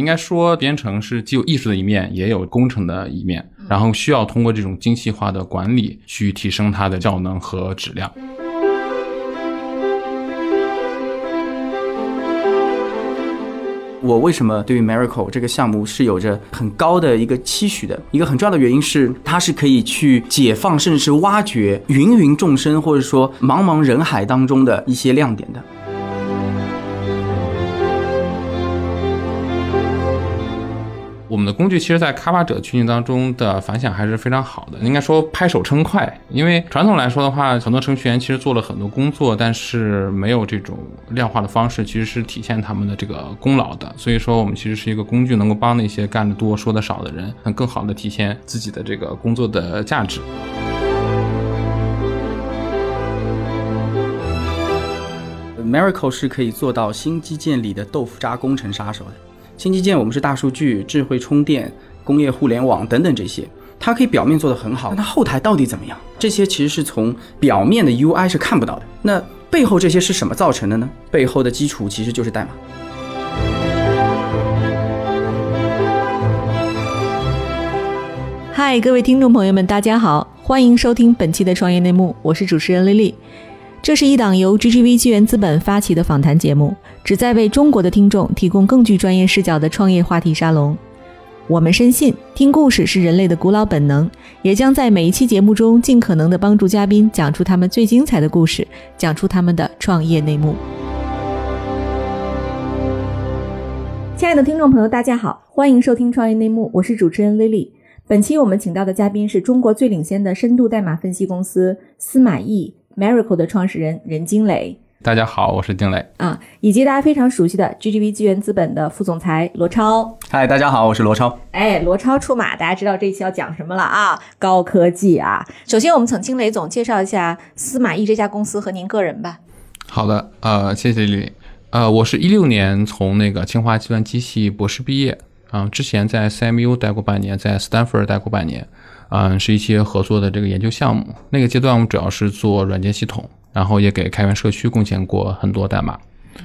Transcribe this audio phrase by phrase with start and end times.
[0.00, 8.10] 应该说，编程是既有艺术的一面，也有工程的一面，然后需要通过这种精细化的管理去提升它的效能和质量。
[14.02, 18.00] 我为什么对于 Miracle 这个项目是有着很高的一个期许的？
[18.10, 25.62] 一个很重要的原因是，它是可以去解放，甚至是挖掘芸芸众生，或者说茫茫人海当中的一些亮点的。
[31.30, 36.20] 我们的工具其实，在开发者群体当中的反响还是非常好的，应该说拍手称快。
[36.28, 40.76] 因为传统来说的话，很多程序员其实做了很多工作，但是没有这种
[41.10, 43.94] 量化的方式，其实是体现他们的这个功劳的。
[43.96, 50.20] 所以说，我们其实是一个工具，能够帮那些干得多、说得少的人，能更好的体现自己的这个工作的价值。
[55.64, 59.29] Miracle 是可以做到新基建里的豆腐渣工程杀手的。
[59.60, 61.70] 新基建我们是大数据、智慧充电、
[62.02, 63.46] 工业互联网等等这些，
[63.78, 65.98] 它可以表面做得很好，但它后台到底怎么样？
[66.18, 68.82] 这些其实是从表面的 UI 是看不到的。
[69.02, 70.88] 那背后这些是什么造成的呢？
[71.10, 72.48] 背后的基础其实就是代码。
[78.54, 83.14] 嗨，各位听众朋友们，大家好，欢迎收听本期的创业内幕，我是主持人丽丽。
[83.82, 90.76] 这是一档由 GGV 纪元资本发起的访谈节目，旨在为中国的听众提供更具专业视角的创业话题沙龙。
[91.46, 94.08] 我们深信，听故事是人类的古老本能，
[94.42, 100.54] 也将在每一期节目中尽可能的帮助嘉宾讲出他们最精彩的故事，讲出他们的创业内幕。
[104.16, 107.70] 亲爱的听众朋友，大家好，欢迎收听创业内幕，我是主持人 Lily。
[108.06, 112.74] 本期我们请到的嘉宾是中国最领先的深度代码分析公司司马懿。
[112.96, 120.18] Miracle 的创始人任金磊，大家好，我是丁磊啊，以及大家非常熟悉的 GGV 纪元资本的副总裁罗超。
[120.28, 121.38] 嗨，大家好，我是罗超。
[121.52, 124.20] 哎，罗超出马，大家知道这一期要讲什么了啊？
[124.38, 125.42] 高科技啊！
[125.66, 129.38] 首先，我们请金磊总介绍一下司马懿这家公司和您个人吧。
[129.88, 131.32] 好的，呃，谢谢李。
[131.70, 135.18] 呃，我是一六年从那个清华计算机系博士毕业，
[135.50, 138.68] 啊，之前在 CMU 待过半年，在 Stanford 待过半年。
[139.08, 141.14] 嗯，是一些合作的这个研究项目。
[141.30, 145.98] 那个阶段我们主要是做软件系统，然后也给开源社区贡献过很多代码。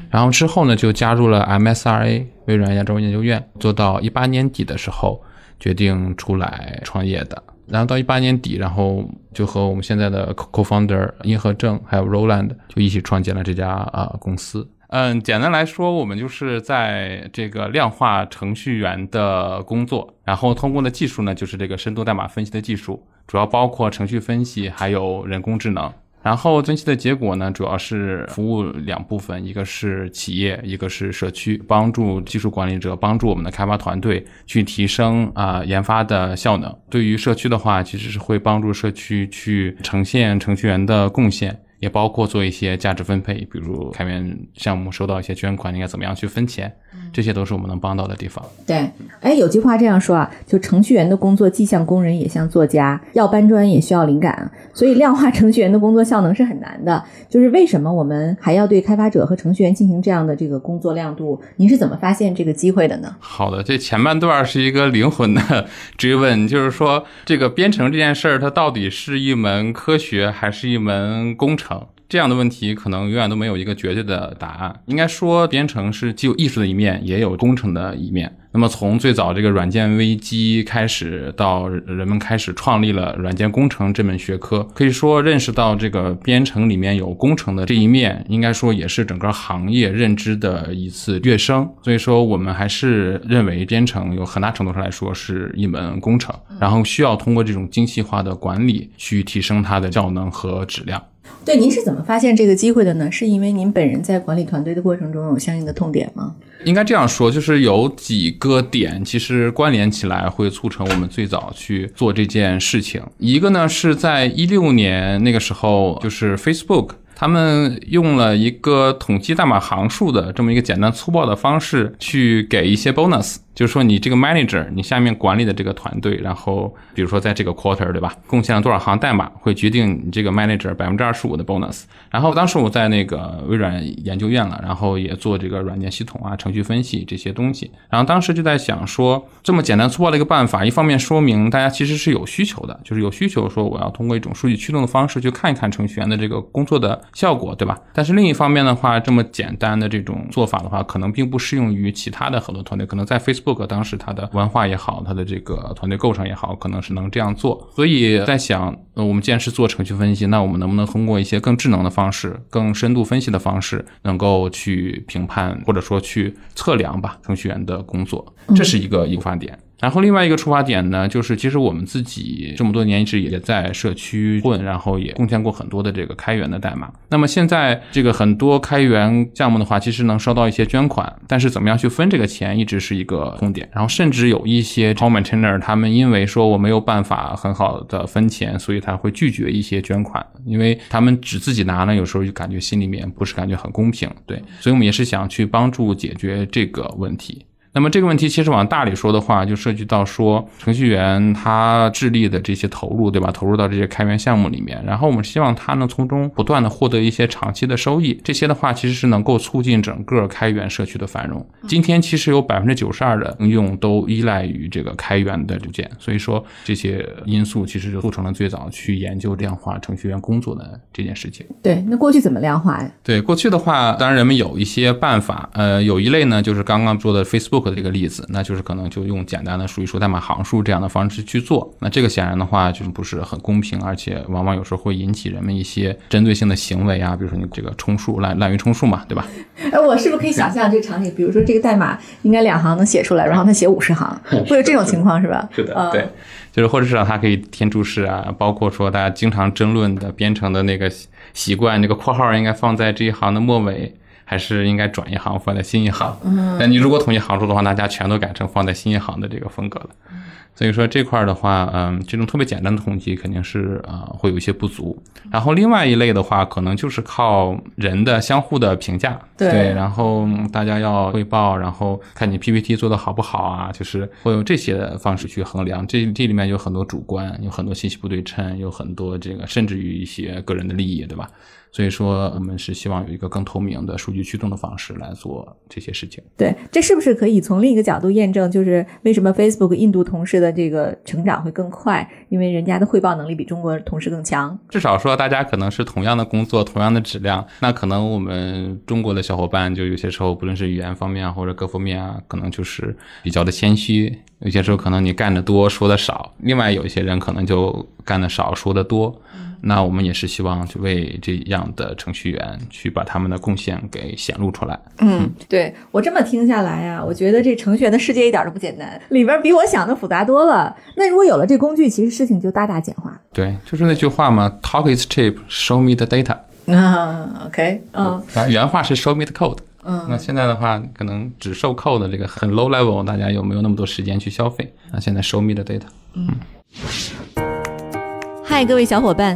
[0.09, 5.21] 然后之后呢，就加入了 MSRA 微软亚洲研究院，做到一八年底的时候
[5.59, 7.41] 决定出来创业的。
[7.67, 14.69] 然后到一八年底，然后就和我们现在的 co-founder 殷和正还有 Roland 就一起创建了这家啊公司。
[14.89, 25.91] 嗯，简单来说，我们就是在这个量化程序员的工作，然后通过的技术呢，就是这个深度代码分析的技术，主要包括程序分析，还有人工智能。
[26.25, 36.75] 然后分析的结果呢，主要是服务两部分，一个是企业，一个是社区，帮助技术管理者，帮助我们的开发团队去提升啊研发的效能。
[36.89, 41.55] 对于社区的话，其实是会帮助社区去呈现程序员的贡献。
[41.79, 46.73] 也包括做一些价值分配，比如开源项目收到一些捐款，应该怎么样去分钱，
[47.11, 48.43] 这些都是我们能帮到的地方。
[48.65, 48.89] 对，
[49.21, 57.03] 哎，有句话这样说啊，就程序员的工作既像工人也像作家，要搬砖也需要灵感，所以量化程序员的工作效能是很难的。
[57.29, 61.41] 就是为什么我们还要对开发者和程序员进行这样的这个工作亮度？
[61.57, 63.15] 您是怎么发现这个机会的呢？
[63.19, 71.74] 好的，这前半段是一个灵魂的 追问，就是说这个编程这件事儿，它到底是一门科学还是一门工程？
[72.07, 74.81] 这样的问题可能永远都没有一个绝对的答案。
[74.85, 78.37] 应该说，编程是既有艺术的一面，也有工程的一面。
[78.51, 91.69] 那么，从最早这个软件危机开始，到人们开始创立了软件工程这门学科，可以说认识到这个编程里面有工程的这一面，应该说也是整个行业认知的一次跃升。
[91.83, 101.03] 所以说，我们还是认为编程有很大程度上来说是一门工程，然后需要通过这种精细化的管理去提升它的效能和质量。
[101.43, 103.11] 对，您是怎么发现这个机会的呢？
[103.11, 106.35] 是因为您本人在管理团队的过程中有相应的痛点吗？
[106.63, 113.01] 应该这样说，就是有几个点其实关联起来会促成我们最早去做这件事情。
[113.19, 123.35] 一个呢是在一六年那个时候，就是 Facebook 他们用了一个统计代码行数的这么一个简单粗暴的方式去给一些 bonus。
[123.55, 128.13] 就是说，你这个 manager，你下面管理的这个团队，然后比如说在这个 quarter，对吧？
[128.27, 131.83] 贡献了多少行代码，会决定你这个 manager 百分之二十五的 bonus。
[132.11, 137.71] 然后当时我在那个微软研究院了，然后也做这个软件系统啊、程序分析这些东西。
[137.89, 147.79] 然后当时就在想说，这么简单粗暴的一个办法，一方面说明大家其实是有需求的，就是有需求说我要通过一种数据驱动的方式去看一看程序员的这个工作的效果，对吧？
[147.93, 153.44] 但是另一方面的话，这么简单的这种做法的话，可能并不适用于其他的很多团队，可能在 Facebook。
[153.45, 157.69] 做个当时他的文化也好，他的这个团队构成也好，可能是能这样做。
[157.75, 168.33] 所以在想，呃，我们既然是做程序分析，那我们能不能通过一些更智能的方式、更深度分析的方式，能够去评判或者说去测量吧程序员的工作？
[168.55, 169.59] 这是一个出发点。
[169.79, 176.91] 然后另外一个出发点呢，就是其实我们自己这么多年一直也在社区混，然后也贡献过很多的这个开源的代码。
[177.09, 183.69] 那么现在这个很多开源项目的话，其实能收到一些捐款，但是怎么样去分这个钱，一直是一个痛点。
[183.73, 194.09] 然后甚至有一些 c o m maintainer，他们因为说我没有办法很好的分钱，所以他会拒绝一些捐款，因为他们只自己拿呢，有时候就感觉心里面不是感觉很公平。
[194.25, 197.45] 对，所以我们也是想去帮助解决这个问题。
[197.75, 203.29] 那么这个问题其实往大里说的话，就涉及到说程序员他智力的这些投入，对吧？
[203.33, 211.45] 投入到这些开源项目里面，然后我们希望他能从中不断的获得一些长期的收益，这些的话其实是能够促进整个开源社区的繁荣。
[211.67, 221.45] 今天其实有百分之九十二的应用都依赖于这个开源的组件，所以说这些因素其实就促成了最早去研究量化程序员工作的这件事情。
[221.61, 222.89] 对，那过去怎么量化呀？
[223.03, 227.64] 对，过去的话，当然人们有一些办法，呃，有一类呢就是刚刚说的 Facebook。
[227.69, 239.25] 的这个例子，那就是可能就用简单的数一数代码行数这样的方式去做，那这个显然的话就是不是很公平，而且往往有时候会引起人们一些针对性的行为啊，比如说你这个充数滥滥竽充数嘛，对吧？
[239.71, 241.13] 哎，我是不是可以想象这个场景？
[241.15, 245.47] 比如说这个代码应该两行能写出来，然后他写五十行，会有这种情况是吧？
[245.55, 246.07] 是的，对，
[246.51, 250.91] 就是或者是让它可以填注释啊，包括说大家经常争论的编程的那个
[251.33, 253.95] 习惯，那个括号应该放在这一行的末尾。
[254.25, 256.13] 还是应该转一行放在新一行。
[256.25, 259.89] 嗯，但你如果统一行数的话，大家全都改成放在新一行的这个风格了。
[260.57, 264.97] 所以说这块儿的话，嗯，这种特别简单的统计肯定是啊会有一些不足。
[265.29, 275.85] 然后另外一类的话，可能就是靠人的相互的评价，对，然后大家要汇报，然后看你 PPT 做的好不好啊，就是会用这些方式去衡量。
[275.87, 281.29] 这这里面有很多主观，有很多信息不对称，有很多这个甚至于一些个人的利益，对吧？
[281.75, 286.23] 所以说，我们是希望有一个更透明的数据驱动的方式来做这些事情。
[286.37, 292.09] 对，这是不是可以从另一个角度验证，就是为什么 Facebook 印度同事的这个成长会更快？
[292.29, 294.57] 因为人家的汇报能力比中国同事更强。
[294.69, 304.17] 至少说，大家可能是同样的工作，同样的质量，那可能我们中国的小伙伴就有些时候，不论是语言方面或者各方面啊，可能就是比较的谦虚。
[304.39, 309.21] 有些时候可能你干的多，说的少；另外有一些人可能就干的少，说的多。
[309.67, 314.79] 那我们也是希望就为这样的程序员去把他们的贡献给显露出来。
[314.99, 320.75] 嗯，对我这么听下来呀，我觉得这程序员的世界一点都不简单，里边比我想的复杂多了。
[320.95, 323.19] 那如果有了这工具，其实事情就大大简化。
[323.33, 326.37] 对，就是那句话嘛，Talk is cheap, show me the data。
[326.71, 329.57] 啊，OK，嗯，原话是 Show me the code。
[329.83, 334.73] 嗯，那现在的话，可能只售 code 这个很 low level，大家有没有那么多时间去消费？
[334.91, 335.85] 那现在 Show me the data。
[336.13, 336.27] 嗯。
[338.43, 339.35] 嗨，各位小伙伴，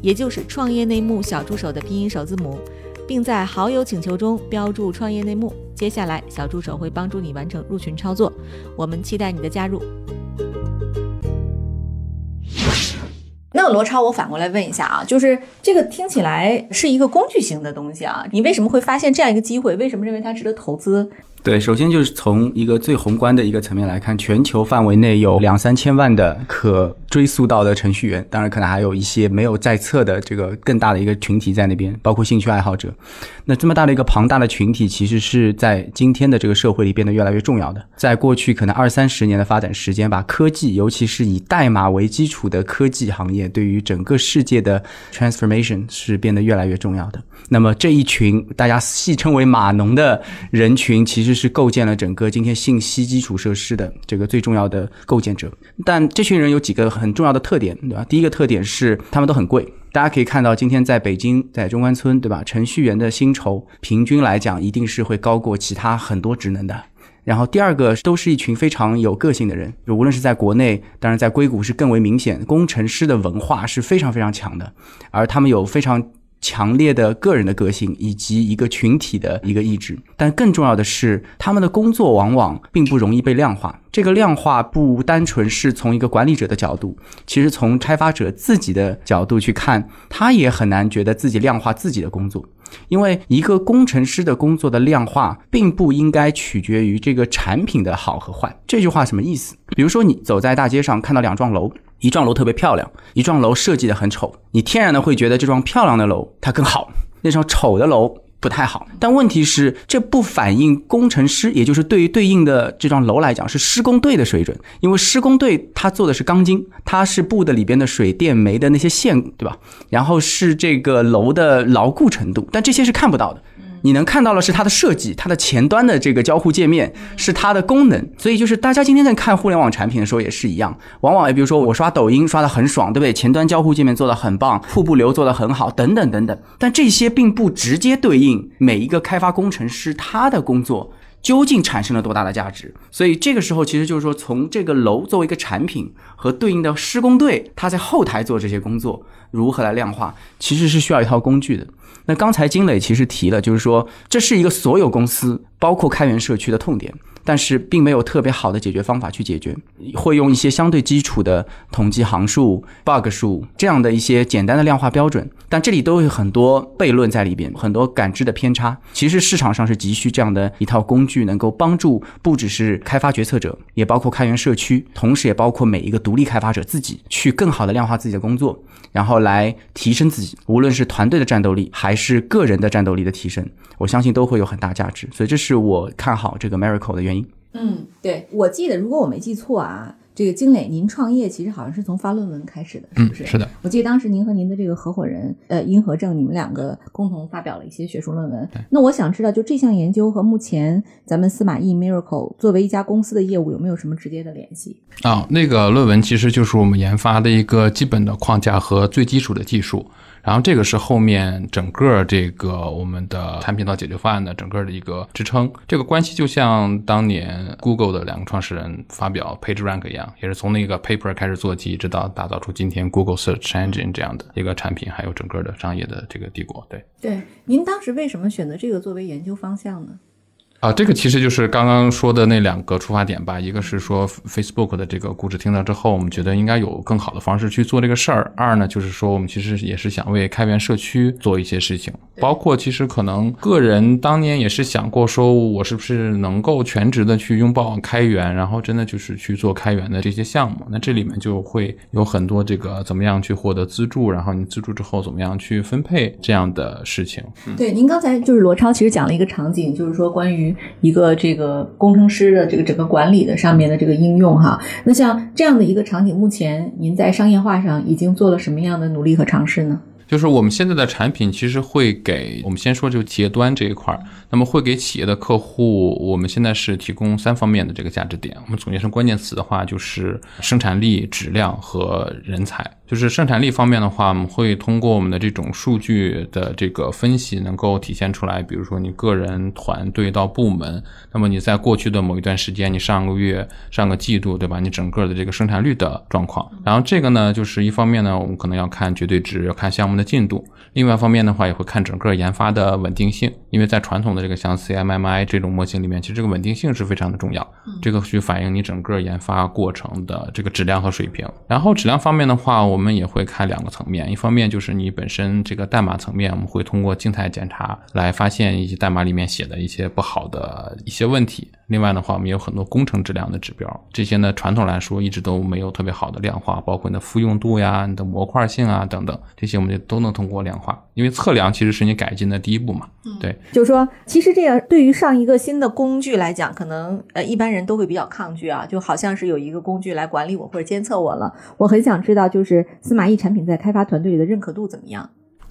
[0.00, 2.58] 也就是创业内幕小助手的拼音首字母，
[3.06, 5.52] 并在好友请求中标注创业内幕。
[5.74, 8.32] 接下来，小助手会帮助你完成入群操作。
[8.76, 9.82] 我们期待你的加入。
[13.52, 19.74] 那罗超，我反过来问一下啊，就是这个听起来是一个工具型的东西啊，你为什么会发现这样一个机会？
[19.76, 21.10] 为什么认为它值得投资？
[21.42, 32.92] 对，首先就是从一个最宏观的一个层面来看，全球范围内有两三千万的可追溯到的程序员，当然可能还有一些没有在册的这个更大的一个群体在那边，包括兴趣爱好者。
[33.46, 37.82] 那这么大的一个庞大的群体，其实是在今天的这个社会里变得越来越重要的。
[37.96, 47.20] 在过去可能二三十年的发展时间，把科技，尤其是以代码为基础的科技行业，对于整个世界的 transformation 是变得越来越重要的。
[47.48, 55.48] 那么这一群大家戏称为码农的人群，其实这是构建了整个今天信息基础设施的这个最重要的构建者。
[55.84, 58.04] 但这群人有几个很重要的特点，对吧？
[58.08, 59.64] 第一个特点是他们都很贵。
[59.92, 62.42] 大家可以看到，今天在北京，在中关村，对吧？
[62.42, 66.82] 程序员的薪酬平均来讲，一定是会高过其他很多职能的。
[67.22, 74.72] 然后第二个，都是一群非常有个性的人，就无论是在国内，当然在硅谷是更为明显，工程师的文化是非常非常强的，
[75.12, 76.02] 而他们有非常
[76.40, 83.80] 强烈的个人的个性以及一个群体的一个意志，但更重要的是，他们的工作往往并不容易被量化。
[83.92, 92.44] 这个量化不单纯是从一个管理者的角度，其实从开发者自己的角度去看，他也很难觉得自己量化自己的工作。
[92.86, 98.56] 因为一个工程师的工作的量化，并不应该取决于这个产品的好和坏。
[98.64, 99.56] 这句话什么意思？
[99.74, 106.90] 比如说，你走在大街上，看到两幢楼，一幢楼特别漂亮，一幢楼设计的很丑，你天然的会觉得这幢漂亮的楼它更好，
[107.22, 108.16] 那幢丑的楼。
[108.42, 114.58] 不太好，但问题是，这不反映工程师，也就是对于对应的这幢楼来讲，是施工队的水准。
[114.80, 119.58] 因为施工队他做的是钢筋，他是布的里边的水电煤的那些线，对吧？
[119.90, 123.42] 然后是这个楼的牢固程度，但这些是看不到的。
[123.82, 133.12] 你能看到的是它的设计，它的前端的这个交互界面是它的功能，所以就是大家今天在看互联网产品的时候也是一样，往往比如说我刷抖音刷的很爽，对不对？
[133.12, 136.38] 前端交互界面做的很棒，瀑布流做的很好，等等等等。
[136.58, 142.74] 但这些并不直接对应每一个开发工程师他的工作究竟产生了多大的价值。
[142.90, 151.66] 所以这个时候其实就是说，从这个楼作为一个产品和对应的施工队他在后台做这些工作如何来量化，其实是需要一套工具的。
[152.06, 159.56] 那刚才金磊其实提了，就是说这是一个所有公司，包括开源社区的痛点，但是并没有特别好的解决方法去解决，
[159.94, 168.76] 会用一些相对基础的统计行数、bug 数这样的一些简单的量化标准，但这里都有很多悖论在里边，很多感知的偏差。
[168.94, 178.58] 其实市场上是急需这样的一套工具，能够帮助不只是开发决策者，也包括开源社区，同时也包括每一个独立开发者自己，去更好的量化自己的工作。
[178.92, 183.48] 然后来提升自己，无论是团队的战斗力还是个人的战斗力的提升，
[183.78, 185.08] 我相信都会有很大价值。
[185.12, 187.26] 所以这是我看好这个 Miracle 的原因。
[187.52, 189.96] 嗯，对，我记得如果我没记错啊。
[190.12, 193.24] 这个金磊，您创业其实好像是从发论文开始的，是不是？
[193.24, 193.48] 是的。
[193.62, 198.46] 我记得当时您和您的这个合伙人，呃，殷和正，你们两个共同发表了一些学术论文。
[198.68, 204.76] 那我想知道，就这项研究和目前咱们司马懿 Miracle 作为一家公司的业务有没有什么直接的联系？
[205.02, 209.86] 啊，那个论文其实就是我们研发的一个基本的框架和最基础的技术。
[210.22, 226.66] 然后这个是后面整个这个我们的产品到解决方案的整个的一个支撑，这个关系就像当年 Google 的两个创始人发表 PageRank 一样，也是从那个 paper 开始做起，直到打造出今天 Google Search Engine 这样的一个产品，还有整个的商业的这个帝国。
[226.68, 229.92] 对对，您当时为什么选择这个作为研究方向呢？
[230.60, 233.40] 啊，这个其实就是刚刚说的那两个出发点吧。
[233.40, 238.30] 一个是说 Facebook 的这个故事听到之后，我们觉得应该有更好的方式去做这个事儿。
[238.36, 250.58] 二呢，就是说我们其实也是想为开源社区做一些事情，包括其实可能个人当年也是想过，说我是不是能够全职的去拥抱开源，然后真的就是去做开源的这些项目。
[250.68, 257.24] 那这里面就会有很多这个怎么样去获得资助，然后你资助之后怎么样去分配这样的事情。
[257.56, 260.49] 对，您刚才就是罗超其实讲了一个场景，就是说关于。
[260.80, 269.80] 一个这个工程师的这个整个管理的上面的这个应用哈，那像这样的一个场景，目前您在商业化上已经做了什么样的努力和尝试呢？
[270.10, 278.36] 就是我们现在的产品其实会给我们先说就企业端这一块儿，那么会给企业的客户，我们现在是提供三方面的这个价值点。
[278.44, 282.68] 我们总结成关键词的话，就是生产力、质量和人才。
[282.88, 294.58] 就是生产力方面的话，我们会通过我们的这种数据的这个分析，能够体现出来，比如说你个人、团队到部门，那么你在过去的某一段时间，你上个月、上个季度，对吧？
[294.58, 296.50] 你整个的这个生产率的状况。
[296.64, 300.42] 然后这个呢，就是一方面呢，我们可能要看绝对值，要看项目的进度；
[300.72, 307.48] 另外一方面的话，也会看整个研发的稳定性，因为在传统的这个像 CMMI 这种模型里面，其实这个稳定性是非常的重要，
[307.80, 311.24] 这个去反映你整个研发过程的这个质量和水平。
[311.46, 312.80] 然后质量方面的话，我。
[312.80, 321.52] 我们也会看两个层面，一方面就是你本身这个代码层面，我们会通过静态检查来发现一些代码里面写的一些不好的一些问题。
[321.70, 330.84] 另外的话，我们有很多工程质量的指标，这些呢传统来说一直都没有特别好的量化，包括你的复用度呀、你的模块性啊等等，这些我们就都能通过量化。
[330.94, 332.88] 因为测量其实是你改进的第一步嘛。
[333.20, 341.32] 对，就是说，其实这样对于上一个新的工具来讲，可能呃一般人都会比较抗拒啊，就好像是有一个工具来管理我或者监测我了。
[341.56, 345.08] 我很想知道，就是司马懿产品在开发团队里的认可度怎么样？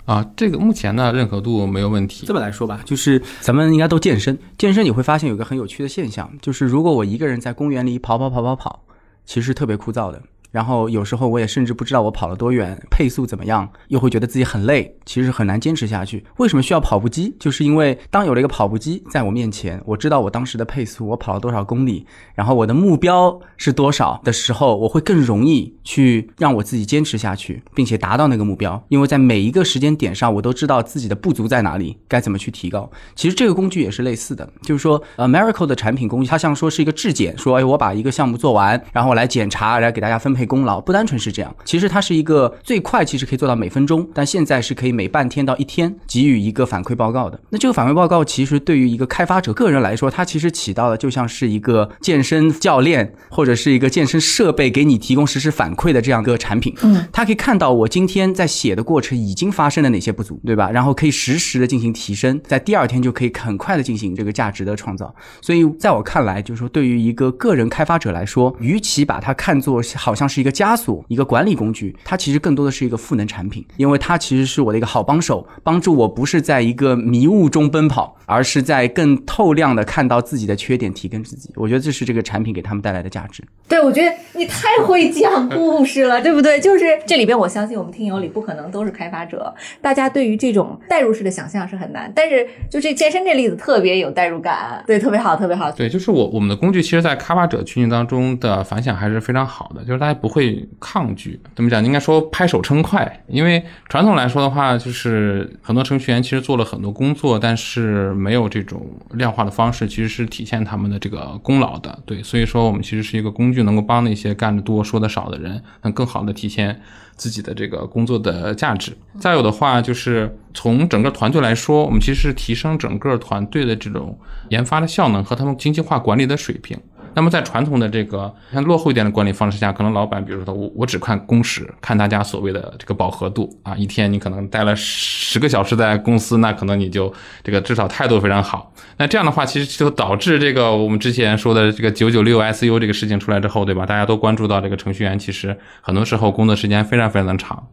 [0.09, 2.25] 啊，这个目前呢认可度没有问题。
[2.25, 8.83] 这么来说吧，就是咱们应该都健身，健身你会发现有个很有趣的现象，就是如果我一个人在公园里跑跑跑跑跑，
[9.23, 10.19] 其实特别枯燥的。
[10.51, 16.25] 然后有时候我也甚至不知道我跑了多远，配速怎么样，又会觉得自己很累，其实很难坚持下去。
[16.37, 17.35] 为什么需要跑步机？
[17.39, 28.83] 就是因为当有了一个跑步机在我面前，我知道我当时的配速，我跑了多少公里，然后我的目标是多少的时候，我会更容易去让我自己坚持下去，并且达到那个目标。
[28.89, 32.89] 因为在每一个时间点上，我都知道自己的不足在哪里，该怎么去提高。
[33.15, 41.55] 其实这个工具也是类似的，就是说，呃，Miracle 的产品工具，它像说是一个质检，说，哎，我把一个项目做完，然后我来检查，来给大家分配功劳，不单纯是这样。
[41.63, 47.39] 其实它是一个最快，其实可以做到每分钟，但现在是可以每半天到一天给予一个反馈报告的。
[47.49, 56.73] 那这个反馈报告其实对于一个开发者个人来说，它其实起到的就像是一个健身教练或者是一个健身设备给你提供实时反馈的这样一个产品。
[56.81, 60.69] 嗯，它可以看到我今天在写的过程已经发生了哪些不足，对吧？
[60.69, 65.13] 然后可以实时的进行提升，在第二天就可以很快的进行这个价值的创造。
[65.41, 81.51] 所以在我看来，就是说对于一个个人开发者来说，与其把它看作好像是一个枷锁、一个管理工具，它其实更多的是一个赋能产品，因为它其实是我的一个好帮手，帮助我不是在一个迷雾中奔跑，而是在更透亮的看到自己的缺点，提升自己。
[81.55, 83.43] 我觉得这是这个产品给他们带来的价值。
[83.67, 86.59] 对，我觉得你太会讲故事了，对不对？
[86.61, 92.11] 就是这里边，我相信我们听友里不可能都是开发者，大家对于这种代入式的想象是很难。
[92.15, 95.71] 但是就这健身这例子特别有代入感，对，特别好，特别好。
[95.71, 101.39] 对，就是我我们的工具，其实在开发者群体当中的反响还是非常好的，就是大家不会抗拒。
[101.55, 101.83] 怎么讲？
[101.83, 111.97] 应该说拍手称快，因为传统来说的话，就是很多程序员其实做了很多工作，但是没有这种量化的方式，其实是体现他们的这个功劳的。
[112.05, 116.81] 对，所以说我们其实是一个工具，能够帮那些干得多、说得少的人，能更好的体现
[117.15, 118.91] 自己的这个工作的价值。
[119.19, 124.17] 再有的话，就是从整个团队来说，我们其实是提升整个团队的这种
[124.49, 126.77] 研发的效能和他们精细化管理的水平。
[127.13, 137.13] 那么在传统的这个像落后一点的管理方式下，可能老板比如说他我我只看工时，看大家所谓的这个饱和度啊，一天你可能待了十个小时在公司，那可能你就
[137.43, 138.68] 这个至少态度非常好。
[138.97, 143.85] 那这样的话，其实就导致这个我们之前说的这个九九六 SU 这个事情出来之后，对吧？
[143.85, 147.65] 大家都关注到这个程序员其实很多时候工作时间非常非常的长。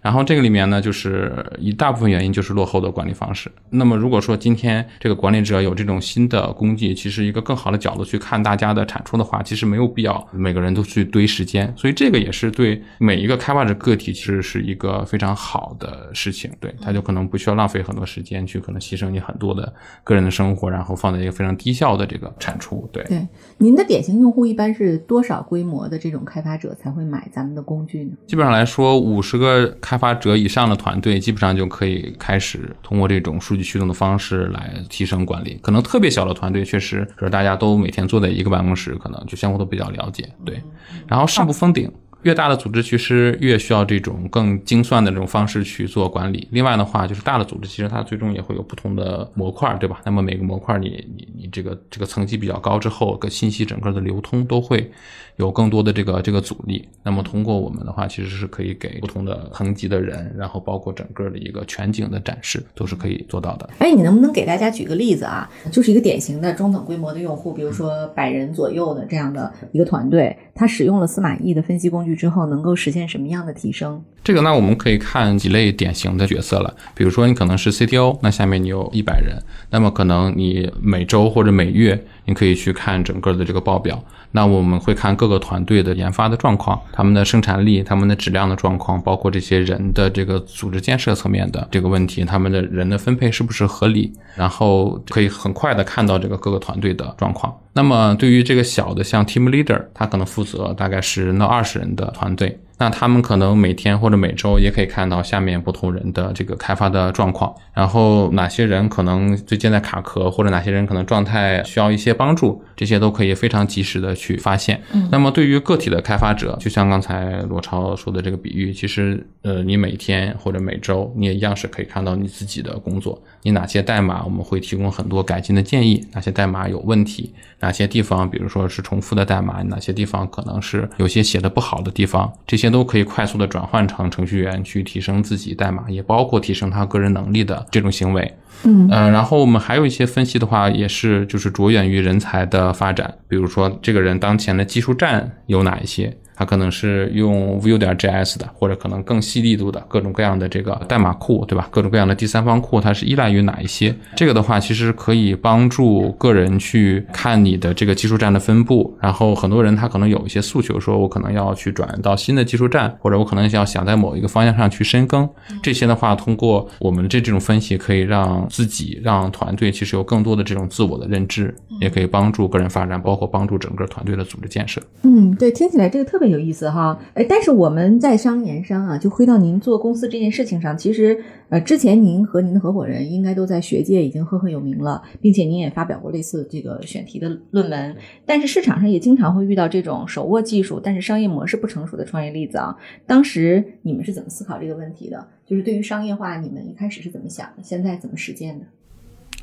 [0.00, 3.50] 然后这个里面呢，就是一大部分原因就是落后的管理方式。
[3.70, 11.72] 那么如果说今天这个管理者有这种新的工具，其实一个更好的角度去看大家的产出的话，其实没有必要每个人都去堆时间。
[11.76, 16.50] 所以这个也是对每一个开发者个体其实是一个非常好的事情。
[16.60, 19.72] 对，他就可能不需要浪费很多时间去可能牺牲你很多的
[20.04, 22.88] 个人的生，然后放在一个非常低效的这个产出。
[22.92, 23.26] 对，对，
[23.58, 28.12] 您的典型用户一般是多少规模的这种开发者才会买咱们的工具呢？
[28.26, 35.58] 基本上来说，五十个开发者以上的团队，基本上就可以开始通过这种数据驱动的方式来提升管理。
[35.62, 40.28] 可能特别小的团队，确实就是大家都每天坐在一个办公室，可能就相互都比较了解。
[40.44, 40.62] 对，
[41.06, 41.90] 然后上不封顶。
[42.24, 46.48] 越大的组织其实越需要这种更精算的这种方式去做管理。
[46.50, 50.00] 另外的话，就是大的组织其实它最终也会有不同的模块，对吧？
[50.04, 54.90] 那么每个模块你你你这个这个层级比较高之后，个信息整个的流通都会
[55.36, 56.88] 有更多的这个这个阻力。
[57.02, 63.68] 那么通过我们的话，其实是可以给不同的层级的人，然后包括整个的一个全景的展示，都是可以做到的。
[63.78, 65.50] 哎，你能不能给大家举个例子啊？
[65.70, 74.02] 就是一个典型的中等规模的用户，比如说百人左右的这样的一个团队，他使用了司马懿的分析工具之后，能够实现什么样的提升？
[74.22, 76.74] 这个呢，我们可以看几类典型的角色了。
[76.94, 79.36] 比如说，你可能是 CTO，那下面你有一百人，
[79.70, 84.02] 那么可能你每周或者每月，你可以去看整个的这个报表。
[84.32, 97.56] 那我们会看各个团队的研发的状况，他们的生产力、他们的质量的状况，包括这些人的这个组织建设层面的这个问题，他们的人的分配是不是合理，然后可以很快的看到这个各个团队的状况。
[97.74, 102.58] 那么对于这个小的像 team leader，他可能负责大概十到二十人的团队。
[102.76, 114.82] 那他们可能每天或者每周也可以看到下面不同人的这个开发的状况，然后哪些人可能最近在卡壳，或者哪些人可能状态需要一些帮助，这些都可以非常及时的去发现。
[114.92, 132.63] 嗯，那么对于个体的开发者，就像刚才罗超说的这个比喻，其实呃，你每天或者每周你也一样是可以看到你自己的工作，你哪些代码我们会提供很多改进的建议，哪些代码有问题，哪些地方比如说是重复的代码，哪些地方可能是有些写的不好的地方，这些。
[132.70, 138.34] 都可以快速的转换成程序员去提升自己代码，也包括提升他个人能力的这种行为。
[138.62, 151.68] 嗯，然后我们还有一些分析的话，也是就是着眼于人才的发展，比如说这个人当前的技术栈有哪一些，他可能是用 Vue 点 JS 的，或者可能更细力度的各种各样的这个代码库，对吧？
[151.70, 153.94] 各种各样的第三方库，它是依赖于哪一些？
[154.16, 158.96] 这个的话，其实可以帮助个人去看你的这个技术栈的分布。
[159.00, 165.28] 然后很多人他可能有一些诉求，说我可能要去转到新的技术栈，或者我可能要想在某一个方向上去深耕。
[165.62, 174.82] 这些的话，通过我们这这种分析，可以让自己、让团队其实有更多的这种自我的认知，也可以帮助个人发展，包括帮助整个团队的组织建设。
[175.02, 176.98] 嗯，对，听起来这个特别有意思哈。
[177.14, 187.96] 哎，但是我们在商言商啊，就回到您做公司这件事情上，其实呃，之前您和您的合伙人应该都在学界已经赫赫有名了，并且您也发表过类似这个选题的论文。
[188.24, 192.74] 但是市场上也经常会遇到这种手握技术，但是商业模式不成熟的创业例子啊。
[193.06, 195.26] 当时你们是怎么思考这个问题的？
[195.46, 197.62] 就是对于商业化，你们一开始是怎么想的？
[197.62, 198.64] 现在怎么实践的？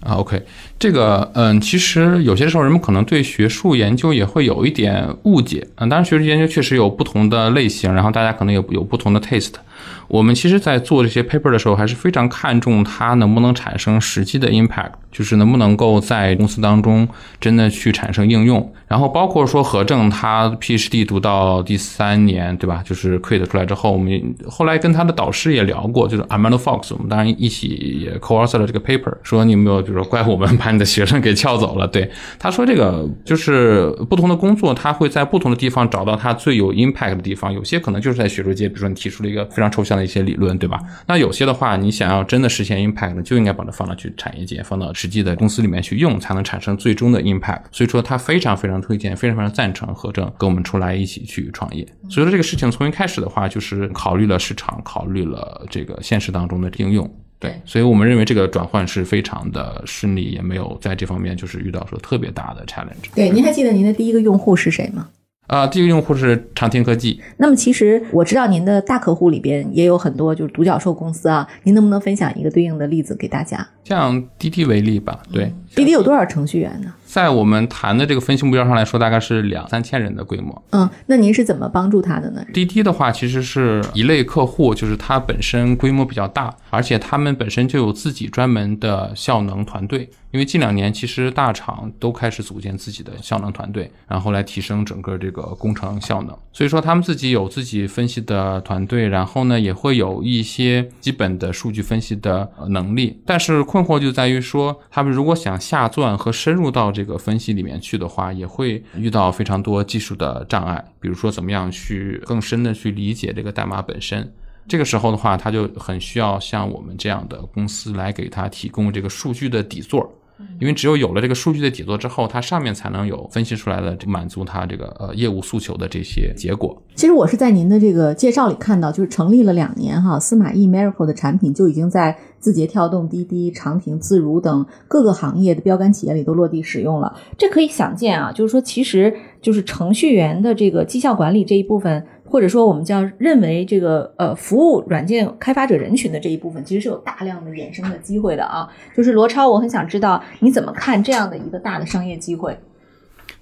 [0.01, 0.41] 啊，OK，
[0.79, 9.53] 这个，嗯，其实有些时候人们可能对学术研究也会有一点误解，嗯，当然学术研究确实有不同的类型，然后大家可能有有不同的 taste。
[10.07, 17.07] 我们其实，在做这些 paper 的时候，还是非常看重它能不能产生实际的 impact，就是能不能够在公司当中
[17.39, 18.73] 真的去产生应用。
[18.87, 22.83] 然后包括说何正他 PhD 读到第三年，对吧？
[22.85, 27.67] 就是 quit 出来之后，我们后来跟他的导师也聊过，就是 Armando Fox，我们当然一起
[28.03, 31.87] 也 co-author 了这个 paper，说你有没有，比如说怪我们把你的学生给撬走了？
[31.87, 40.77] 对，他说这个就是不同的工作，他会在不同的地方找到他最有 impact 的地方，有些可能就是在学术界，比如说你提出了一个非常抽象的一些理论，对吧？
[41.07, 47.61] 那有些的话，你想要真的实现 impact，就应该把它放到去产业界，放到实际的公司里面去用，才能产生最终的 impact。
[47.71, 51.83] 所以说，他非常非常推荐，非常非常赞成何正跟我们出来一起去创业。
[52.09, 57.09] 所以说，这个事情从一开始的话，就是考虑了市场，考虑了这个现实当中的应用。
[57.39, 63.13] 对，所以我们认为这个转换是非常的顺利，也没有在这方面就是遇到说特别大的 challenge。
[63.15, 65.09] 对，您还记得您的第一个用户是谁吗？
[65.51, 73.67] 啊、第一个用户是长天科技，那么其实我知道您的大客户里边也有很多就是独角兽公司啊，您能不能分享一个对应的例子给大家？
[73.83, 76.93] 像滴滴为例吧，对，滴滴有多少程序员呢？
[77.11, 80.63] 在我们谈的这个分析目标上来说，大概是两三千人的规模。
[80.69, 82.41] 嗯，那您是怎么帮助他的呢？
[82.53, 90.09] 滴滴的话，其实是一类客户，就是它本身规模比较大，而且他们本身就有自己专门的效能团队。
[90.31, 96.33] 因为近两年其实大厂都开始组建自己的效能团队，然后来提升整个这个工程效能。
[96.53, 103.21] 所以说他们自己有自己分析的团队，然后呢也会有一些基本的数据分析的呃能力。
[103.25, 114.31] 但是困惑就在于说，他们如果想下钻和深入到这这个分析里面去的话，也会遇到非常多技术的障碍，比如说怎么样去更深的去理解这个代码本身。
[114.67, 120.13] 这个时候的话，他就很需要像我们这样的公司来给他提供这个数据的底座。
[120.59, 126.81] 因为只有有了这个数据的底座之后，它上面才能有分析出来的满足它这个呃业务诉求的这些结果。
[126.95, 137.15] 其实我是在您的这个介绍里看到，就是成立了两年哈，司马懿 Miracle 的产品就已经在字节跳动、滴滴、长亭、自如等各个行业的标杆企业里都落地使用了。
[137.37, 142.05] 这可以想见啊，就是说，其实就是程序员的这个绩效管理这一部分。
[142.31, 148.67] 或者说，我们叫认为这个呃服务软件开发者人群的这一部分，其实是有大量的衍生的机会的啊。
[148.95, 152.57] 就是罗超，我很想知道你怎么看这样的一个大的商业机会？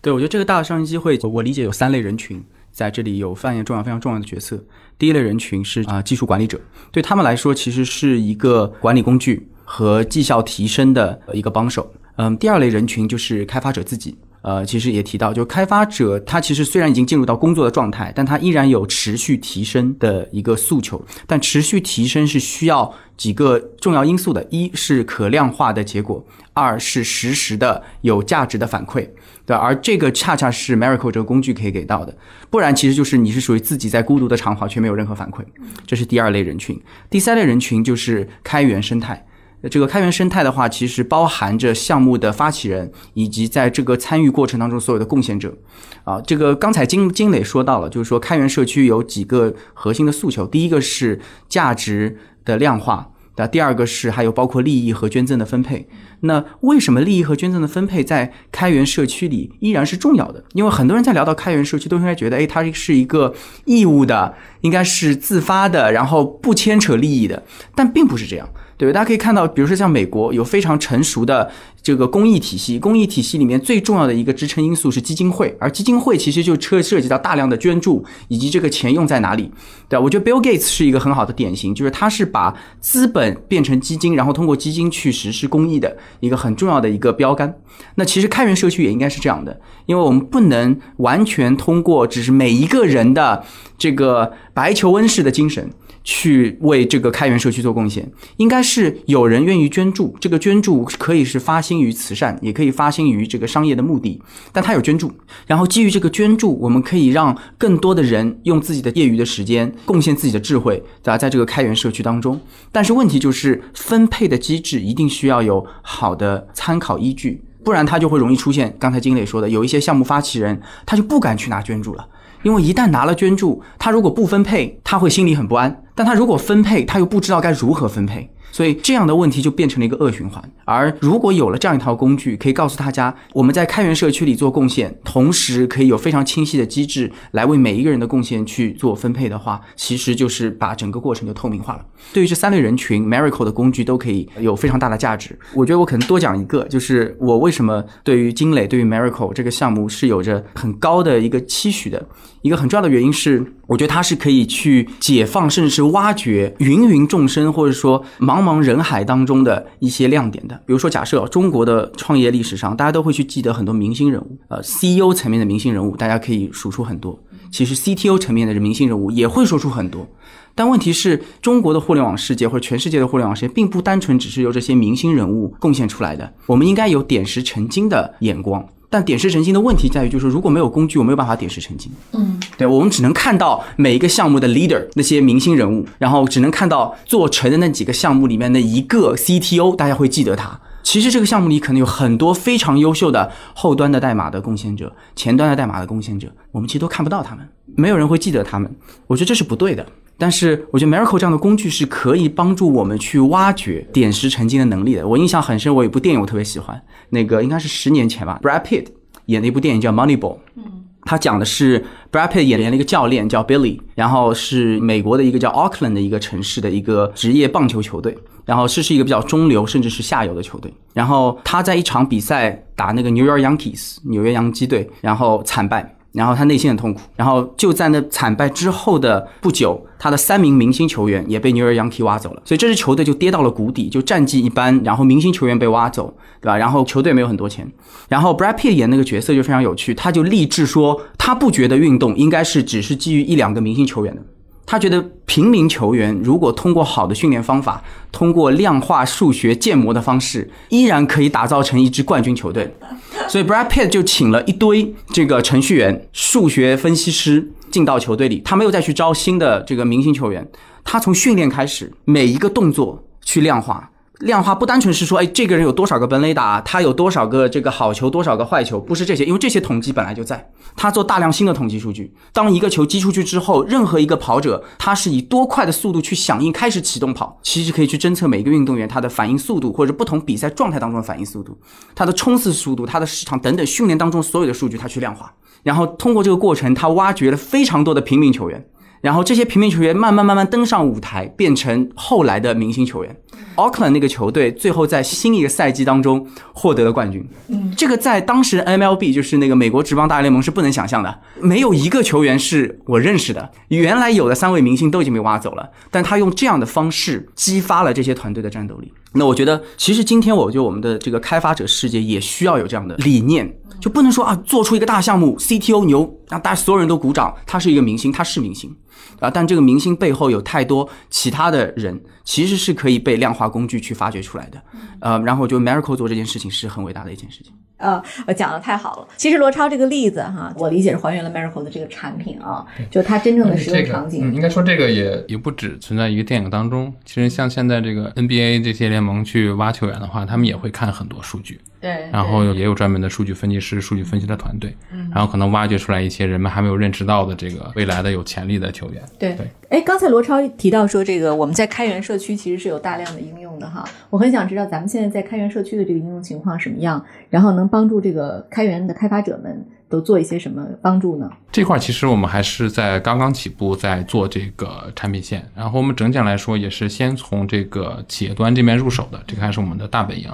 [0.02, 4.60] 对，我觉得这个大的商业机会，我理解有三类人群在这里有扮演重要非常重要的角色。
[4.97, 6.60] 第一类人群是啊、技术管理者，
[6.91, 11.91] 对他们来说其实是一个管理工具和绩效提升的一个帮手。
[12.15, 14.17] 嗯，第二类人群就是开发者自己。
[14.41, 21.04] 呃，其实也提到，就开发者他其实虽然已经进入到工作的状态，但他依然有持续提升的一个诉求。
[21.28, 29.10] 但持续提升是需要几个重要因素的：一是可量化的结果，二是实时的有价值的反馈。
[29.45, 32.15] 对，而这个恰恰是 Miracle 这个工具可以给到的，
[32.49, 35.41] 不然其实就是你是属于自己在孤独的长跑却没有任何反馈。
[35.86, 36.80] 这是第二类人群。
[37.10, 39.25] 第三类人群就是开源生态。
[39.69, 45.54] 这个开源生态的话，其实包含着项目的发起人以及在这个参与过程当中所有的贡献者。
[46.06, 51.19] 啊，这个刚才金金磊说到了，就是说开源社区有几个核心的诉求，第一个是
[51.50, 53.12] 价值的量化。
[53.36, 55.88] 那第二个是还有包括利益和捐赠的分配，
[56.22, 60.43] 那为什么利益和捐赠的分配在开源社区里依然是重要的？
[60.52, 67.41] 因为很多人在聊到开源社区，都应该觉得，哎，它是一个义务的，应该是自发的，然后不牵扯利益的，
[67.74, 68.50] 但并不是这样。
[68.80, 71.52] 对，大家可以看到，比如说像美国有非常成熟的
[71.84, 79.52] 这个公益体系，公益体系里面最重要的一个支撑因素是基金会，而基金会其实就涉涉及到大量的捐助以及这个钱用在哪里。
[79.89, 87.54] 对，我觉得 Bill Gates 是一个很好的典型，就是他是把资本变成基金，然后通过基金去实施公益的一个很重要的一个标杆。
[87.96, 93.44] 那其实开源社区也应该是这样的，因为我们不能完全通过只是每一个人的
[93.78, 95.70] 这个白求恩式的精神。
[96.12, 100.15] 去为这个开源社区做贡献，应该是有人愿意捐助。
[100.19, 104.19] 这个捐助可以是发心于慈善，也可以发心于这个商业的目的。
[104.52, 105.12] 但他有捐助，
[105.45, 111.15] 然后基于这个捐助，我们可以让更多的人用自己的业余的时间贡献自己的智慧，对吧？
[111.15, 112.41] 在这个开源社区当中，
[112.72, 122.08] 但是问题就是分配的机制一定需要有好的参考依据，不然他就会容易出现刚才金磊说的，有一些项目发起人他就不敢去拿捐助了。
[122.41, 125.69] 因为一旦拿了捐助，他如果不分配，他会心里很不安；
[126.00, 128.30] 但他如果分配，他又不知道该如何分配。
[128.52, 130.44] 所以这样的问题就变成了一个恶循环。
[130.66, 141.86] 而如果有了这样一套工具，可以告诉大家我们在开源社区里做贡献，同时可以有非常清晰的机制来为每一个人的贡献去做分配的话，其实就是把整个过程就透明化了。
[142.14, 145.38] 对于这三类人群，Miracle 的工具都可以有非常大的价值。
[145.54, 152.08] 我觉得我可能多讲一个，就是我为什么对于金磊、对于 Miracle 这个项目是有着很高的一个期许的。
[152.42, 160.56] 一个很重要的原因是，我觉得它是可以去解放，甚至是挖掘芸芸众生，或者说茫茫茫人海当中的一些亮点的。
[160.65, 167.19] 比如说，假设中国的创业历史上，大家都会去记得很多明星人物，呃，CEO 层面的明星人物，大家可以数出很多。
[167.52, 170.08] 其实 CTO 层面的明星人物也会说出很多。
[170.56, 176.34] 但问题是，中国的互联网世界或者全世界的互联网世界，并不单纯只是由这些明星人物贡献出来的。
[176.45, 178.65] 我们应该有点石成金的眼光。
[178.89, 181.91] 但点石成金的问题在于，就是如果没有工具，我没有办法点石成金。
[182.13, 190.60] 嗯，对，我们只能看到每一个项目的 leader 那些明星人物，然后只能看到做成的那几个项目里面的一个 CTO，大家会记得他。
[190.82, 198.73] 其实这个项目里可能有很多非常优秀的后端的代码的贡献者，前端的代码的贡献者，我们其实都看不到他们，没有人会记得他们。
[199.06, 199.86] 我觉得这是不对的。
[200.19, 205.08] 但是我觉得 Miracle 这样的工具是可以帮助我们去挖掘点石成金的能力的。
[205.08, 206.79] 我印象很深，我有一部电影我特别喜欢，
[207.10, 208.88] 那个应该是十年前吧，Brad Pitt
[209.27, 210.38] 演的一部电影叫 Moneyball。
[210.58, 220.73] 嗯，他讲的是 Brad Pitt 演的一个教练叫 Billy，然后是美国的一个叫 Auckland 的一个城市的一个职业棒球球队，然后是是一个比较中流甚至是下游的球队。
[220.93, 225.95] 然后他在一场比赛打那个 New York Yankees 纽约洋基队，然后惨败。
[226.12, 236.58] 然后他内心很痛苦，然后就在那惨败之后的不久，他的三名明星球员也被 New York Yankee 挖走了，所以这支球队就跌到了谷底，就战绩一般，然后明星球员被挖走，对吧？
[236.58, 237.72] 然后球队没有很多钱，
[238.08, 244.22] 然后 Brad Pitt 演那个角色就非常有趣，他就立志说，他不觉得运动应该是只是基于一两个明星球员的。
[244.71, 252.71] 他觉得平民球员如果通过好的训练方法，通过量化数学建模的方式，依然可以打造成一支冠军球队。
[253.27, 260.47] 所以 Brad Pitt 就请了一堆这个程序员、数学分析师进到球队里，他没有再去招新的这个明星球员，
[260.84, 263.88] 他从训练开始，每一个动作去量化。
[264.19, 270.51] 量化不单纯是说，哎，这个人有多少个本垒打，他有多少个这个好球，多少个坏球，不是这些，因为这些统计本来就在。
[270.75, 281.58] 他做大量新的统计数据，当一个球击出去之后，任何一个跑者，他是以多快的速度去响应，开始启动跑，其实可以去侦测每一个运动员他的反应速度，或者不同比赛状态当中的反应速度，
[281.95, 288.65] 他的冲刺速度，他的时长等等，训练当中所有的数据他去量化，然后通过这个过程，他挖掘了非常多的平民球员。
[289.02, 293.16] 然后这些平民球员慢慢慢慢登上舞台，变成后来的明星球员。
[293.56, 297.28] Auckland 那个球队最后在新一个赛季当中获得了冠军。
[297.50, 303.52] 嗯，这个在当时 MLB 就是那个美国职棒大联盟是不能想象的，没有一个球员是我认识的。
[303.68, 308.94] 原来有的三位明星都已经被挖走了，但他用这样的方式激发了这些团队的战斗力。
[309.14, 318.74] 那我觉得，其实今天我觉得我们的这个开发者世界也需要有这样的理念，就不能说啊，做出一个大项目，CTO 牛，让大家所有人都鼓掌，他是一个明星，他是明星。
[319.20, 319.30] 啊！
[319.30, 324.62] 但这个明星背后有太多其他的人，其实是可以被量化工具去发掘出来的。
[325.00, 327.54] 呃，然后就 Miracle 做这件事情是很伟大的一件事情。
[327.78, 329.08] 呃，我讲的太好了。
[329.16, 334.34] 其实罗超这个例子哈，我理解是还原了 Miracle 的这个产品啊，就它真正的使用场景。
[334.34, 336.94] 应该说这个也也不只存在于电影当中。
[337.06, 341.62] 其实像现在这个 NBA 这些联盟去挖球员的话，他们也会看很多数据。
[341.80, 342.10] 对。
[342.12, 344.76] 然后也有专门的数据分析师、数据分析的团队。
[344.92, 345.10] 嗯。
[345.13, 349.02] 然后可能挖掘出来一些人们还没有认识到的这个未来的有潜力的球员。
[349.18, 349.50] 对对。
[349.69, 353.49] 哎，刚才罗超提到说，这个我们在开源社区其实是有大量的应用。
[353.60, 353.84] 的哈。
[354.10, 361.29] 我很想知道咱们现在在开源社区的这个应用情况什么样，然后能帮助这个开源的开发者们都做一些什么帮助呢？
[361.51, 365.45] 这块其实我们还是在刚刚起步，在做这个产品线。
[365.53, 370.32] 然后我们整体来说也是先从这个企业端这边入手的，这个还是我们的大本营。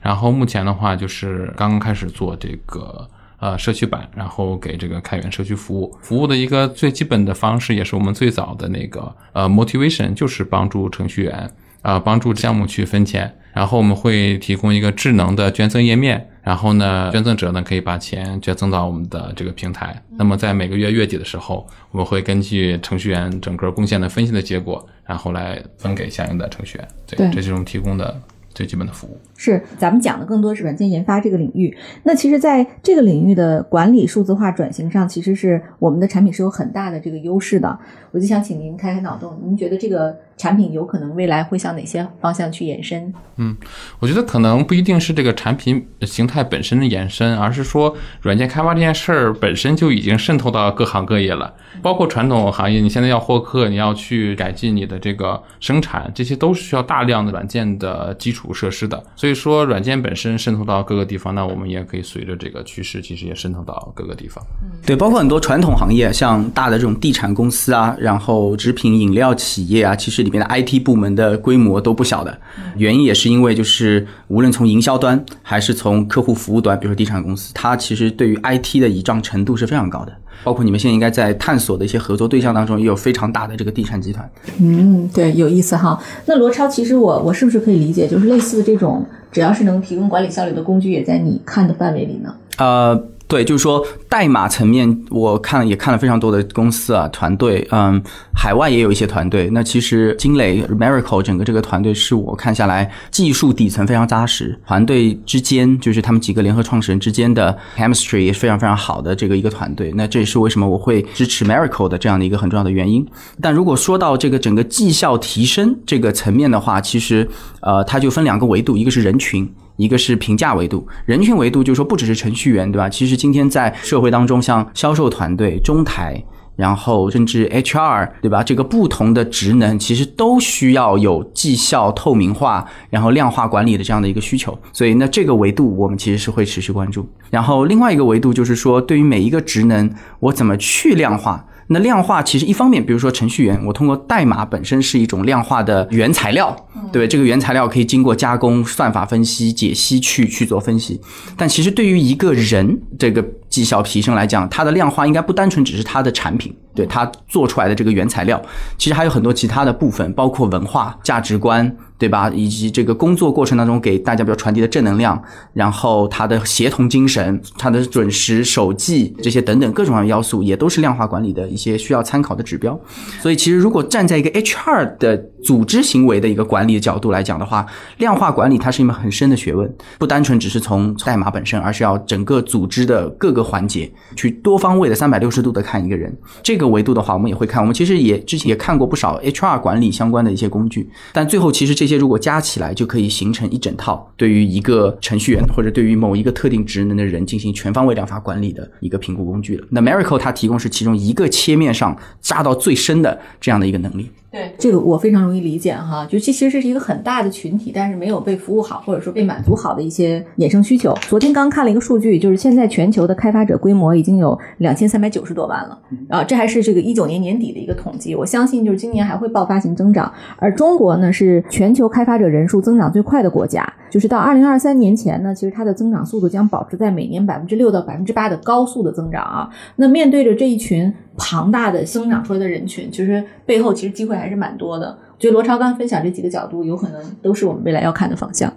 [0.00, 3.08] 然后目前的话就是刚刚开始做这个。
[3.40, 11.48] 呃，社区版，然后给这个开源社区服务，服务的一个最基本的方式，也是我们最早的那个呃 motivation，就是帮助程序员
[11.82, 28.20] 啊，帮助项目去分钱，然后我们会提供一个智能的捐赠页面，然后呢，捐赠者呢可以把钱捐赠到我们的这个平台，那么在每个月月底的时候，我们会根据程序员整个贡献的分析的结果，然后来分给相应的程序员，对，这是我们提供的。
[28.54, 31.74] 最基本的服务是，咱们讲的更多是软件研发这个领域。
[32.02, 37.78] 那其实，在这个领域的管理数字化转型上，其实是我们的产品是有很大的这个优势的。
[38.10, 40.14] 我就想请您开开脑洞，您觉得这个？
[40.38, 43.12] 产品有可能未来会向哪些方向去延伸？
[43.38, 43.56] 嗯，
[43.98, 52.78] 我觉得可能不一定是这个产品形态本身的延伸，而是说软件开发这件事儿本身就已经渗透到各行各业了，包括传统行业。
[52.78, 59.02] 你现在要获客，你要去改进你的这个生产，这些都是需要大量的软件的基础设施的。
[59.16, 64.44] 所以所以说，软件本身渗透到各个地方，那我们也可以随着这个趋势，其实也渗透到各个地方。
[64.84, 70.18] 对，包括很多传统行业，像大的这种地产公司啊，然后食品饮料企业啊，其实。
[70.28, 72.38] 里面的 IT 部门的规模都不小的，
[72.76, 80.12] 原因也是因为就是无论从营销端还是从客户服务端，比如说地产公司，它其实对于 IT 的倚仗程度是非常高的。
[80.44, 84.30] 包括你们现在应该在探索的一些合作对象当中，也有非常大的这个地产集团。
[84.58, 86.00] 嗯，对，有意思哈。
[86.26, 92.34] 那罗超，其实我我是不是可以理解，就是类似这种，只要是能提供管理效率的工具，也在你看的范围里呢？
[92.58, 93.08] 呃。
[93.28, 98.02] 对，就是说代码层面，我看也看了非常多的公司啊团队，嗯，
[98.34, 99.50] 海外也有一些团队。
[99.52, 109.92] 那其实金磊 Miracle 整个这个团队是我看下来技术底层非常扎实，团队之间就是他们几个联合创始人之间的 chemistry 也是非常非常好的这个一个团队。
[109.94, 113.06] 那这也是为什么我会支持 Miracle 的这样的一个很重要的原因。
[113.42, 117.28] 但如果说到这个整个绩效提升这个层面的话，其实
[117.60, 119.46] 呃，它就分两个维度，一个是人群。
[119.78, 122.88] 一个是评价维度，人群维度就是说不只是程序员，对吧？
[122.88, 126.20] 其实今天在社会当中，像销售团队、中台，
[126.56, 128.42] 然后甚至 HR，对吧？
[128.42, 134.58] 这个不同的职能其实都需要有绩效透明化，然后量化管理的这样的一个需求。
[134.72, 137.08] 所以，那这个维度我们其实是会持续关注。
[137.30, 139.88] 然后另外一个维度就是说，对于每一个职能，
[140.18, 141.44] 我怎么去量化？
[141.68, 146.56] 那量化其实一方面，比如说程序员，我通过代码本身是一种量化的原材料，
[146.90, 151.00] 对这个原材料可以经过加工、算法分析、解析去去做分析。
[151.36, 158.40] 但其实对于一个人这个绩效提升来讲，它的量化应该不单纯只是它的产品，对它做出来的这个原材料，
[158.76, 161.76] 其实还有很多其他的部分，包括文化、价值观。
[161.98, 162.30] 对吧？
[162.32, 165.20] 以及这个工作过程当中给大家比较传递的正能量，
[165.52, 172.78] 然后他的协同精神、他的准时守纪这些等等各种各样的要素，也都是量化管理的一些需要参考的指标。
[173.20, 186.16] 所以，其实如果站在一个 HR 的组织行为的一个管理的角度来讲的话，量化管理它是一门很深的学问，不单纯只是从代码本身，而是要整个组织的各个环节去多方位的三百六十度的看一个人。
[186.44, 187.60] 这个维度的话，我们也会看。
[187.60, 191.88] 我们其实也之前也看过不少 HR 管理相关的一些工具，但最后其实这。
[191.88, 199.66] 些如果加起来，就可以形成一整套对于一个程序员或者对于某一个特定职能的人进行全方位量化管理的一个评估工具了。
[199.70, 204.10] 那 Miracle 它提供是其中一个切面上扎到最深的这样的一个能力。
[204.38, 210.94] 对这个我非常容易理解哈，就这其实这是一个很大的群体，但是没有被服务好或者说被满足好的一些衍生需求。
[211.08, 218.14] 昨天刚看了一个数据，就是现在全球的开发者规模已经有两千三百九十多万了啊，这还是这个一九年年底的一个统计。
[218.14, 220.12] 我相信就是今年还会爆发性增长。
[220.36, 229.48] 而中国呢是全球开发者人数增长最快的国家，就是到二零二三年前呢，其实它的增长速度将保持在每年百分之六到百分之八的高速的增长啊。
[229.76, 230.92] 那面对着这一群。
[231.20, 234.86] 庞大的增长出来的人群，其实背后其实机会还是蛮多的。
[234.86, 238.52] 我觉得罗超刚分享这几个角度，有可能都是我们未来要看的方向。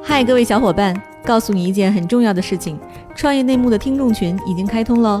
[0.00, 2.78] 嗨，各位小伙伴，告诉你一件很重要的事情：
[3.16, 5.20] 创业内幕的听众群已经开通喽。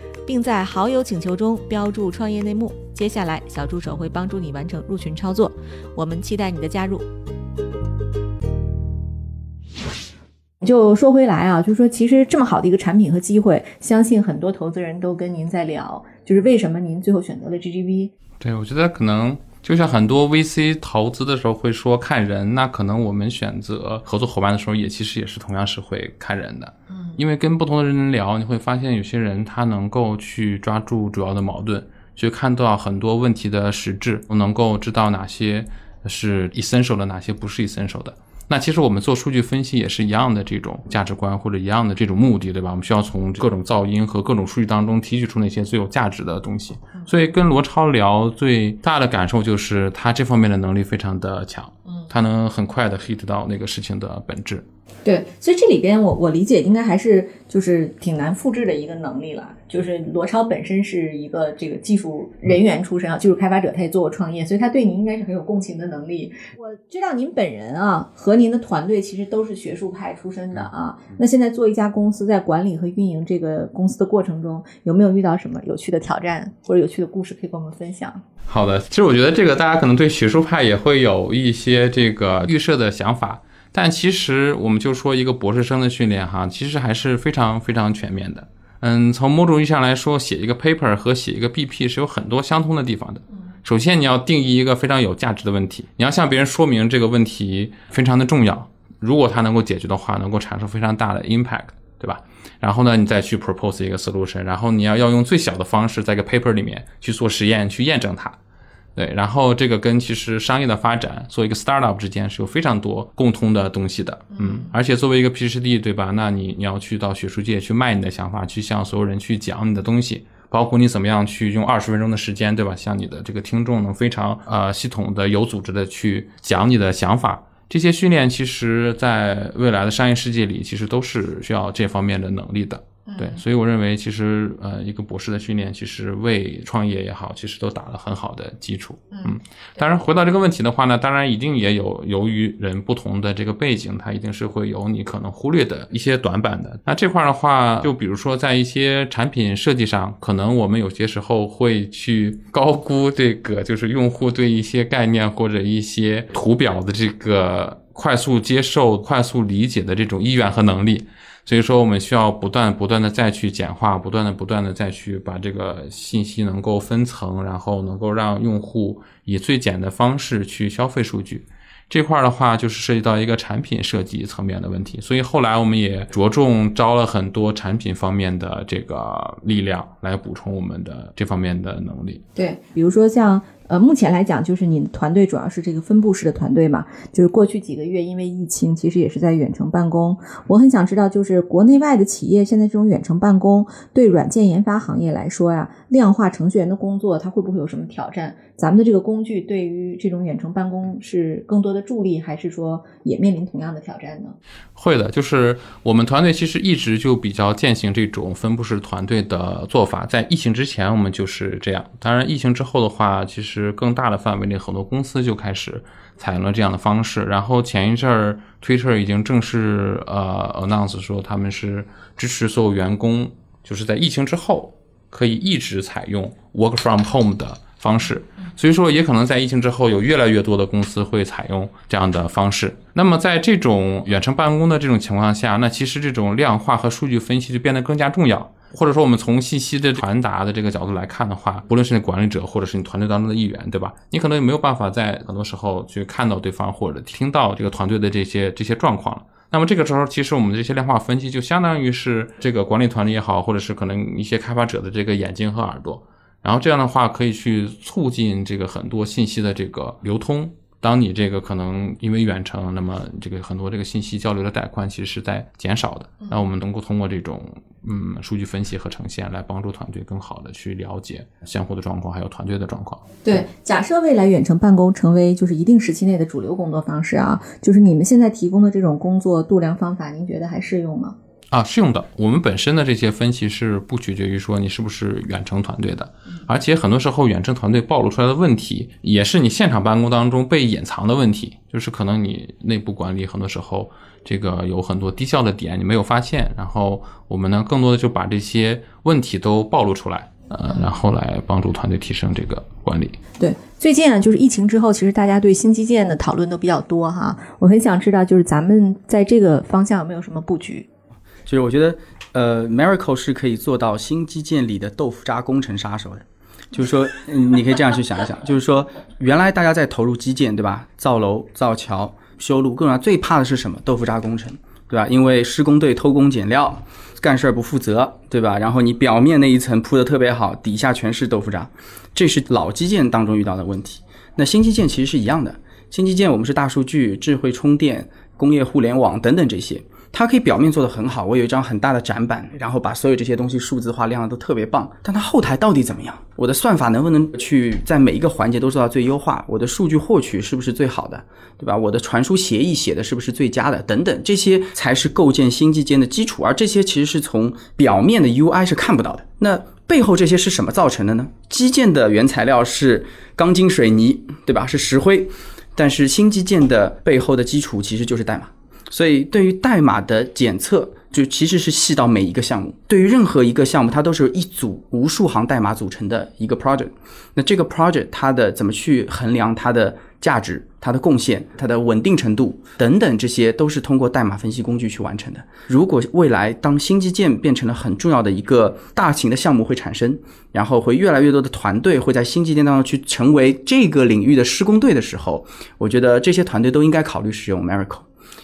[0.25, 2.71] 并在好友请求中标注创业内幕。
[2.93, 5.51] 接下来，小助手会帮助你完成入群操作。
[5.95, 7.01] 我们期待你的加入。
[10.65, 18.11] 就说回来啊，就是说其实这么好的一个产品和机会，相信很多投资人都跟您在聊，就是为什么您最后选择了 GGV？
[18.37, 26.73] 对，我觉得可能就像很多 VC 投资的时候会说看人，那可能我们选择合作伙伴的时候，也其实也是同样是会看人的。
[26.89, 35.63] 嗯，因为跟不同的人聊，你会发现有些人他能够去抓住主要的矛盾，去看到很多问题的实质，能够知道哪些
[36.07, 38.13] 是 essential 的，哪些不是 essential 的。
[38.47, 42.71] 那其实我们做数据分析也是一样的这种价值观或者一样的这种目的，对吧？
[42.71, 46.75] 我们需要从各种噪音和各种数据当中提取出那些最有价值的东西。
[47.05, 54.65] 所以跟罗超聊最大的感受就是他这方面的能力非常的强，嗯，他能很快的 hit 到那个事情的本质。
[55.03, 59.57] 对，所以这里边我我理解应该还是就是挺难复制的一个能力了。
[59.67, 66.29] 就是罗超本身是一个这个技术人员出身啊，技术开发者，他也做过创业，所以他对您应该是很有共情的能力。
[66.57, 70.97] 我知道您本人啊和您的团队其实都是学术派出身的啊。
[71.17, 78.13] 那现在做一家公司，在管理和运营这个公司的过程中，有没有遇到什么有趣的挑战或者有趣的故事可以跟我们分享？
[78.45, 83.41] 好的，其实我觉得这个大家可能对学术派也会有一些这个预设的想法。
[83.71, 88.47] 但其实我们就说一个博士生的训练哈，其实还是非常非常全面的。
[88.81, 93.21] 嗯，从某种意义上来说，写一个 paper 和写一个 BP 是有很多相通的地方的。
[93.63, 98.69] 首先你要定义一个非常有价值的问题，你要向别人说明这个问题非常的重要，
[98.99, 101.67] 如果它能够解决的话，能够产生非常大的 impact，
[101.99, 102.19] 对吧？
[102.59, 108.31] 然后呢，你再去 propose 一个 solution，然后你要要用最小的方式，在一个 paper 里面去做实验，去验证它。
[108.93, 116.11] 对，然后这个跟其实商业的发展做一个 startup 之间是有非常多共通的东西的，嗯，而且作为一个 PhD，对吧？
[116.13, 122.75] 那你你要去到学术界去卖你的想法，去向所有人去讲你的东西，包括你怎么样去用二十分钟的时间，对吧？
[122.75, 132.83] 向你的这个听众能非常呃系统的、有组织的去讲你的想法，这些训练其实在未来的商业世界里，其实都是需要这方面的能力的。
[133.17, 138.97] 对，所以我认为其实呃，一个博士的训练其实为创业也好，其实都打了很好的基础。
[139.11, 139.39] 嗯，
[139.75, 146.79] 当然回到这个问题的话呢，当然一定也有由于人不同的这个背景，它一定是会有你可能忽略的一些短板的。
[146.85, 161.03] 那这块的话，就比如说在一些产品设计上，可能我们有些时候会去高估这个就是用户对一些概念或者一些图表的这个快速接受、快速理解的这种意愿和能力。
[161.43, 171.45] 所以说，我们需要不断不断的再去简化，不断的不断的再去把这个信息能够分层，然后能够让用户以最简的方式去消费数据。
[171.89, 175.01] 这块儿的话，就是涉及到一个产品设计层面的问题。
[175.01, 182.23] 所以后来我们也着重招了很多产品方面的这个力量来补充我们的这方面的能力。
[182.33, 183.41] 对，比如说像。
[183.71, 190.17] 呃，目前来讲，就是你团队主要是这个分布式的团队嘛，就是过去几个月因为疫情，其实也是在远程办公。
[190.45, 198.35] 我很想知道，就是国内外的企业现在这种远程办公，对软件研发行业来说呀，量化程序员的工作，它会不会有什么挑战？
[198.57, 204.29] 咱们的这个工具对于这种远程办公是更多的助力，还是说也面临同样的挑战呢？
[204.73, 211.83] 会的，就是我们团队其实一直就比较践行这种分布式团队的做法，在疫情之前我们就是这样。
[211.99, 213.60] 当然，疫情之后的话，其实。
[213.61, 215.81] 是更大的范围内，很多公司就开始
[216.17, 217.23] 采用了这样的方式。
[217.23, 221.85] 然后前一阵儿，Twitter 已经正式呃 announce 说他们是
[222.17, 223.31] 支持所有员工，
[223.63, 224.73] 就是在疫情之后
[225.09, 228.23] 可以一直采用 work from home 的方式。
[228.55, 232.75] 所以说，也可能在疫情之后，有越来越多的公司会采用这样的方式。
[232.93, 238.53] 那么在这种远程办公的这种情况下，那其实这种量化和数据分析就变得更加重要。
[238.73, 243.93] 或者说，我们从信息的传达的这个角度来看的话，不论是你管理者，或者是你团队当中的一员，对吧？
[244.09, 249.23] 你可能也没有办法在很多时候去看到对方或者听到这个团队的这些这些状况了。
[249.49, 256.01] 那么这个时候，其实我们的这些量化分析就相当于是这个管理团队也好，或者是可能一些开发者的这个眼睛和耳朵，
[256.41, 260.49] 然后这样的话可以去促进这个很多信息的这个流通。
[260.81, 266.09] 当你这个可能因为远程，那么这个很多这个信息交流的带宽其实是在减少的。
[266.29, 267.39] 那我们能够通过这种
[267.87, 272.99] 嗯数据分析和呈现来帮助团队更好的去了解相互的状况，还有团队的状况。
[273.23, 281.15] 对，假设未来远程办公成为就是一定时期内的主流工作方式啊，就是你们现在提供的这种工作度量方法，您觉得还适用吗？
[281.51, 282.03] 啊，适用的。
[282.15, 286.13] 我们本身的这些分析是不取决于说你是不是远程团队的，
[286.47, 293.91] 而且很多时候远程团队暴露出来的问题，也是你现场办公当中被隐藏的问题，就是可能你内部管理很多时候
[294.23, 300.29] 这个有很多低效的点你没有发现，然后我们呢更多的就把这些问题都暴露出来。
[300.53, 303.09] 呃，然后来帮助团队提升这个管理。
[303.39, 307.33] 对，最近啊，就是疫情之后，其实大家对新基建的讨论都比较多哈。
[307.57, 310.89] 我很想知道，就是咱们在这个方向有没有什么布局？
[311.45, 311.95] 就是我觉得，
[312.31, 316.21] 呃，Miracle 是可以做到新基建里的豆腐渣工程杀手的。
[316.71, 318.87] 就是说， 你可以这样去想一想，就是说，
[319.17, 320.87] 原来大家在投入基建，对吧？
[320.95, 323.77] 造楼、造桥、修路，更，最怕的是什么？
[323.83, 324.49] 豆腐渣工程，
[324.87, 325.05] 对吧？
[325.09, 326.81] 因为施工队偷工减料，
[327.19, 328.57] 干事儿不负责，对吧？
[328.57, 331.69] 然后你表面那一层铺的特别好，底下全是豆腐渣，
[332.15, 334.01] 这是老基建当中遇到的问题。
[334.37, 335.53] 那新基建其实是一样的，
[335.89, 339.83] 新基建我们是大数据、智慧充电、工业互联网等等这些。
[340.13, 344.89] 它可以表面做得很好，我有一张很大的展板，然后把所有这些东西数字化亮的都特别棒。
[345.01, 346.13] 但它后台到底怎么样？
[346.35, 349.43] 我的算法能不能去在每一个环节都做到最优化？
[349.47, 351.23] 我的数据获取是不是最好的？
[351.57, 351.77] 对吧？
[351.77, 353.81] 我的传输协议写的是不是最佳的？
[353.83, 356.43] 等等，这些才是构建新基建的基础。
[356.43, 359.25] 而这些其实是从表面的 UI 是看不到的。
[359.39, 361.27] 那背后这些是什么造成的呢？
[361.49, 363.05] 基建的原材料是
[363.35, 364.67] 钢筋水泥，对吧？
[364.67, 365.27] 是石灰。
[365.73, 368.43] 但是新基建的背后的基础其实就是代码。
[368.91, 372.75] 所以，对于代码的检测，就其实是细到每一个项目。
[372.87, 376.89] 对于任何一个项目，它都是一组无数行代码组成的一个 project。
[377.33, 385.41] 那这个 project 它的怎么去衡量它的价值、它的贡献、它的稳定程度等等，这些都是通过代码分析工具去完成的。
[385.67, 390.19] 如果未来当新基建变成了很重要的一个大型的项目会产生，
[390.51, 395.45] 然后会越来越多的团队会在新基建当中去成为这个领域的施工队的时候，
[395.77, 397.99] 我觉得这些团队都应该考虑使用 Miracle。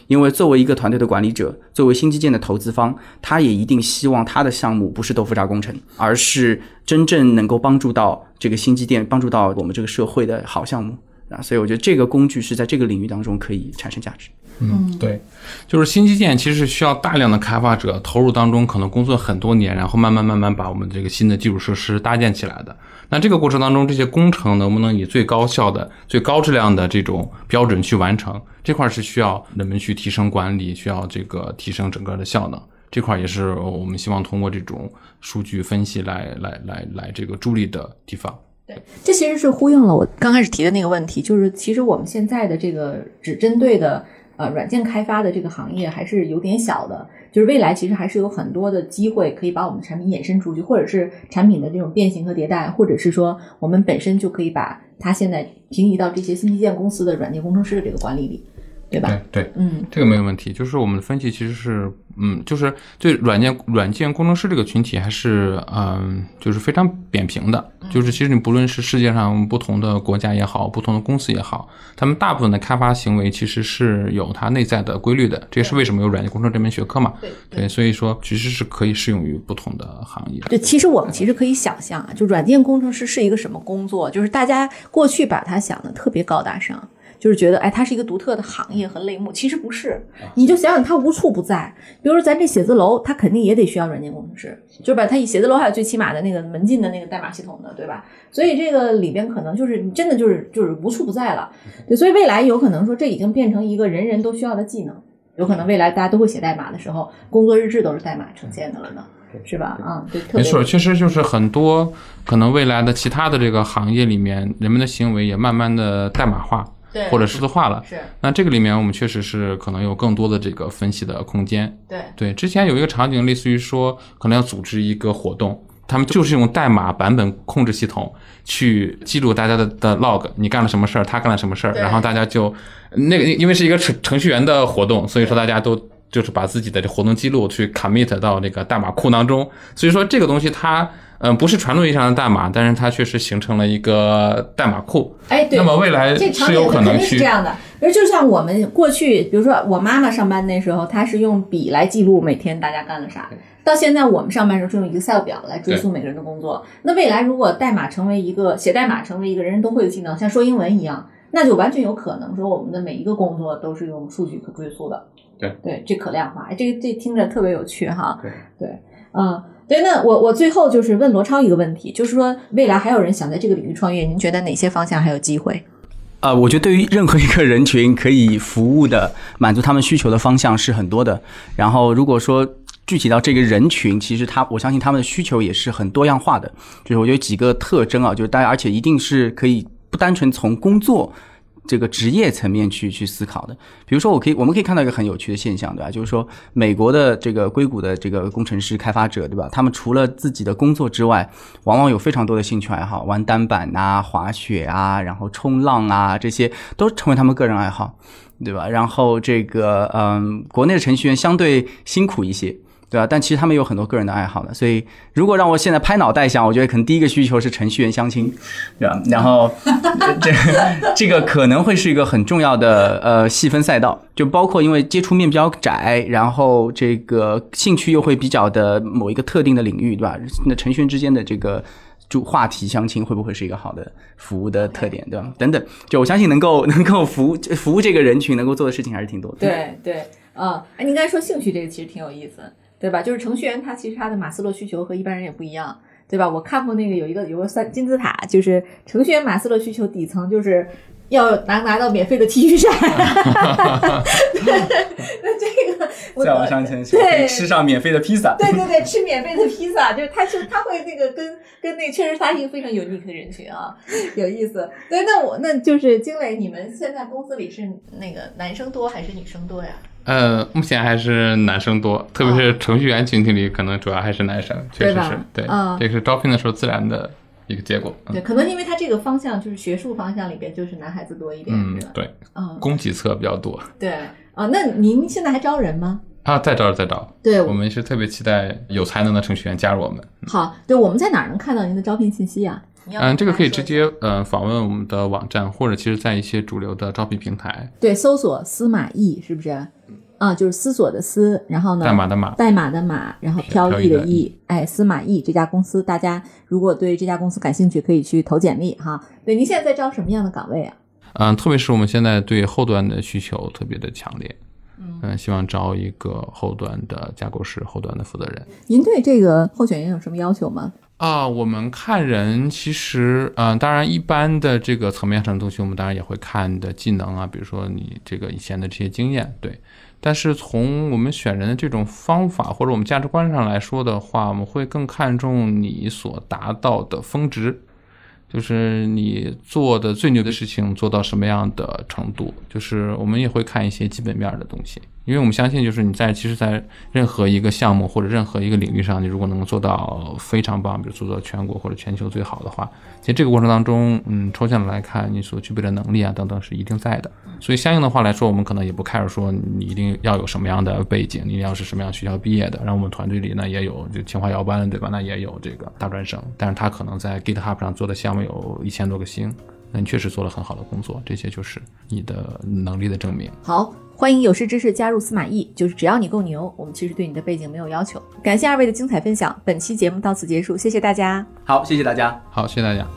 [0.07, 10.97] 因为作为一个团队的管理者，作为新基建的投资方，他也一定希望他的项目不是豆腐渣工程，而是真正能够帮助到这个新基建、帮助到我们这个社会的好项目
[11.29, 11.41] 啊。
[11.41, 14.29] 所以我觉得这个工具是在这个领域当中可以产生价值。
[14.59, 15.21] 嗯，对，
[15.67, 22.75] 就是新基建其实是需要大量的开发者投入当中，可能工作很多年，然后慢慢慢慢把我们这个新的基础设施搭建起来的。
[23.09, 28.41] 那这个过程当中，这些工程能不能以最高效的、最高质量的这种标准去完成？
[28.63, 32.59] 这块是需要人们去提升管理，需要这个提升整个的效能。
[32.89, 34.91] 这块也是我们希望通过这种
[35.21, 38.35] 数据分析来来来来这个助力的地方。
[38.65, 44.03] 对，这其实是呼应了我刚开始提的那个问题，就是其实我们现在的这个只针对的。
[44.37, 58.45] 呃，软件开发的这个行业还是有点小的，就是未来其实还是有很多的机会可以把我们的产品衍生出去，或者是产品的这种变形和迭代，或者是说我们本身就可以把它现在平移到这些新基建公司的软件工程师的这个管理里。
[58.89, 59.09] 对吧？
[59.31, 60.53] 对对，嗯，这个没有问题。
[60.53, 67.71] 就是我们的分析其实是，嗯，就是对软件软件工程师这个群体还是，嗯，就是非常扁平的。
[67.89, 75.47] 就是其实你不论是世界上不同的国家也好，不同的公司也好，他们大部分的开发行为其实是有它内在的规律的。
[75.49, 77.13] 这也是为什么有软件工程这门学科嘛？
[77.21, 80.41] 对对，所以说其实是可以适用于不同的行业。
[80.49, 84.09] 对，其实我们其实可以想象啊，就软件工程师是一个什么工作？
[84.09, 86.87] 就是大家过去把它想的特别高大上。
[87.19, 90.05] 就是觉得，哎，它是一个独特的行业和类目，其实不是。
[90.35, 91.73] 你就想想，它无处不在。
[92.01, 98.05] 比如说，咱这写字楼，它肯定也得需要软件工程师，就是把它以写字楼还有最起码的那个门禁的那个代码系统的，对吧？
[98.31, 101.49] 所以这个里边可能就是你真的就是就是无处不在了。
[101.87, 104.95] 对，所以未来有可能说，这已经变成一个人人都需要的技能。
[105.37, 109.03] 有可能未来大家都会写代码的时候，工作日志都是代码呈现的了呢，
[109.43, 109.77] 是吧？
[109.83, 111.93] 啊，对，没错，确实就是很多
[112.25, 116.65] 可能未来的其他的这个行业里面，人们的行为也慢慢的代码化。
[117.11, 117.99] 或者数字化了，是。
[118.21, 121.77] 那这个里面我们确实是可能有更多的这个分析的空间。
[121.87, 121.99] 对。
[122.15, 128.13] 对，之前有一个场景，类似于说可能要组织一个活动，他们就是用代码版本控制系统
[128.43, 132.53] 去记录大家的的 log，你干了什么事儿，他干了什么事儿，然后大家就
[132.91, 135.79] 那个因为是一个程程序员的活动，所以说大家都
[136.09, 140.89] 就是把自己的这活动记录去 commit 到那个代码库当中，所以说这个东西它。
[141.19, 145.15] 嗯，不是传统意义上的代码，但是它确实形成了一个代码库。
[145.29, 147.55] 哎，对，那么未来是有可能是这样的。
[147.81, 153.29] 而就像我们过去，比如说我妈妈上班那时候，她是用笔来记录每天大家干了啥。
[153.63, 156.63] 到现在我们上班时候是用 Excel 表来追溯每个人的工作。
[156.83, 165.03] 那未来如果代码成为一个写代码成为一个人人都会的技能，像说英文一样，那就完全有可能说我们的每一个工作都是用数据可追溯的。
[165.39, 168.19] 对对，这可量化，这这听着特别有趣哈。
[168.21, 168.79] 对对，
[169.13, 169.43] 嗯。
[169.67, 175.61] 对，那我我最后就是问罗超一个问题，就是说未来还有人想在这个领域创业，您觉得哪些方向还有机会？
[176.21, 181.21] 啊，我觉得对于任何一个人群可以服务的、满足他们需求的方向是很多的。
[181.55, 182.47] 然后如果说
[182.85, 186.51] 具体到这个人群，其实他我相信他们的需求也是很多样化的。
[186.85, 191.11] 就是我觉得几个特征啊，就是大家而且一定是可以不单纯从工作。
[191.67, 193.53] 这个职业层面去去思考的。
[193.85, 195.91] 比如说，我可以我们可以看到一个很有趣的现象，对吧？
[195.91, 199.49] 就是说，美国的这个硅谷的这个工程师开发者，对吧？
[199.51, 201.29] 他们除了自己的工作之外，
[201.65, 207.97] 往往有非常多的兴趣爱好，玩单板啊、滑雪啊，然后冲浪啊，这些都成为他们个人爱好，
[208.43, 208.67] 对吧？
[208.69, 212.55] 然后这个嗯，国内的程序员相对辛苦一些。
[212.89, 213.05] 对吧？
[213.05, 218.33] 但其实他们有很多个人的爱好的，所以如果让我现在拍脑袋想，我觉得可能第一个需求是程序员相亲，
[218.79, 219.01] 对吧？
[219.07, 219.51] 然后
[220.21, 220.31] 这
[220.95, 230.17] 这个可能会是一个很重要的呃细分赛道，就包括因为接触面比较窄，然后这个兴趣又会比较的某一个特定的领域，对吧？
[230.45, 231.61] 那程序员之间的这个
[232.07, 235.29] 就话题相亲会不会是一个好的服务的特点，对吧？
[235.37, 239.39] 等等，就我相信能够能够服务服务这个人群能够做的事情还是挺多的。
[239.39, 242.41] 对对，啊，哎，您刚才说兴趣这个其实挺有意思。
[242.79, 243.01] 对吧？
[243.01, 246.27] 就是程序员，他其实他的马斯洛需求和一般人也不一样，对吧？
[246.29, 250.67] 我看过那个有一个有个三金字塔，就是程序员马斯洛需求底层就是
[251.09, 252.71] 要拿拿到免费的 T 恤衫，
[255.23, 255.87] 那这个
[256.23, 263.75] 再往上层对吃上免费的披萨，对对对，吃免费的披萨，就是他就他会那个跟跟那确实他是一个非常有 unique 的人群啊，
[264.15, 264.69] 有意思。
[264.89, 267.69] 对，那我那就是经纬，你们现在公司里是
[267.99, 269.69] 那个男生多还是女生多呀？
[270.07, 275.45] 呃，目前还是男生多，特别是程序员群体里，可能主要还是男生，确实是对，
[275.77, 277.11] 这个是招聘的时候自然的
[277.47, 277.93] 一个结果。
[278.05, 283.61] 对，可能因为他这个方向就是学术方向里边就是男孩子多一点，嗯，对，嗯，供给侧比较多。
[283.77, 283.95] 对，
[284.33, 285.99] 啊，那您现在还招人吗？
[286.23, 287.13] 啊，在招，在招。
[287.21, 290.01] 对，我们是特别期待有才能的程序员加入我们。
[290.25, 292.63] 好，对，我们在哪儿能看到您的招聘信息啊？
[292.91, 299.67] 嗯，这个可以直接呃访问我们的网站，或者其实在一些主流的招聘平台，对，搜索司马懿，是不是？
[300.17, 308.99] 啊，就是思索的思，然后呢，代码的码，代码的码，然后飘逸的逸，哎，司马懿这家公司，大家如果对这家公司感兴趣，可以去投简历哈。
[309.23, 310.75] 对，您现在在招什么样的岗位啊？
[311.13, 314.35] 嗯，特别是我们现在对后端的需求特别的强烈，
[315.03, 318.47] 嗯，希望招一个后端的架构师，后端的负责人。
[318.65, 320.73] 您对这个候选人有什么要求吗？
[320.97, 329.59] 啊，我们看人其实，嗯，当然一般的这个层面上的东西，我们当然也会看的技能啊，比如说你这个以前的这些经验，对。
[329.99, 337.61] 但是从我们选人的这种方法或者我们价值观上来说的话，我们会更看重你所达到的峰值，
[338.27, 342.33] 就是你做的最牛的事情做到什么样的程度。
[342.49, 357.09] 就是我们也会看一些基本面的东西，因为我们相信，就是你在其实，在任何一个项目或者任何一个领域上，你如果能做到非常棒，比如做到全国或者全球最好的话，其实这个过程当中，嗯，抽象的来看，你所具备的能力啊等等是一定在的。
[357.39, 362.59] 所以相应的话来说，我们可能也不开始说你一定要有什么样的背景，你要是什么样学校毕业的。
[362.59, 364.89] 然后我们团队里呢也有就清华摇班，对吧？
[364.91, 369.33] 那也有这个大专生，但是他可能在 GitHub 上做的项目有一千多个星，
[369.71, 373.31] 那你确实做了很好的工作，这些就是你的能力的证明。
[373.41, 377.99] 好，欢迎有识之士加入司马懿，就是只要你够牛，我们其实对你的背景没有要求。
[378.21, 381.25] 感谢二位的精彩分享，本期节目到此结束，谢谢大家。
[381.43, 382.21] 好，谢谢大家。
[382.29, 382.87] 好，谢谢大家。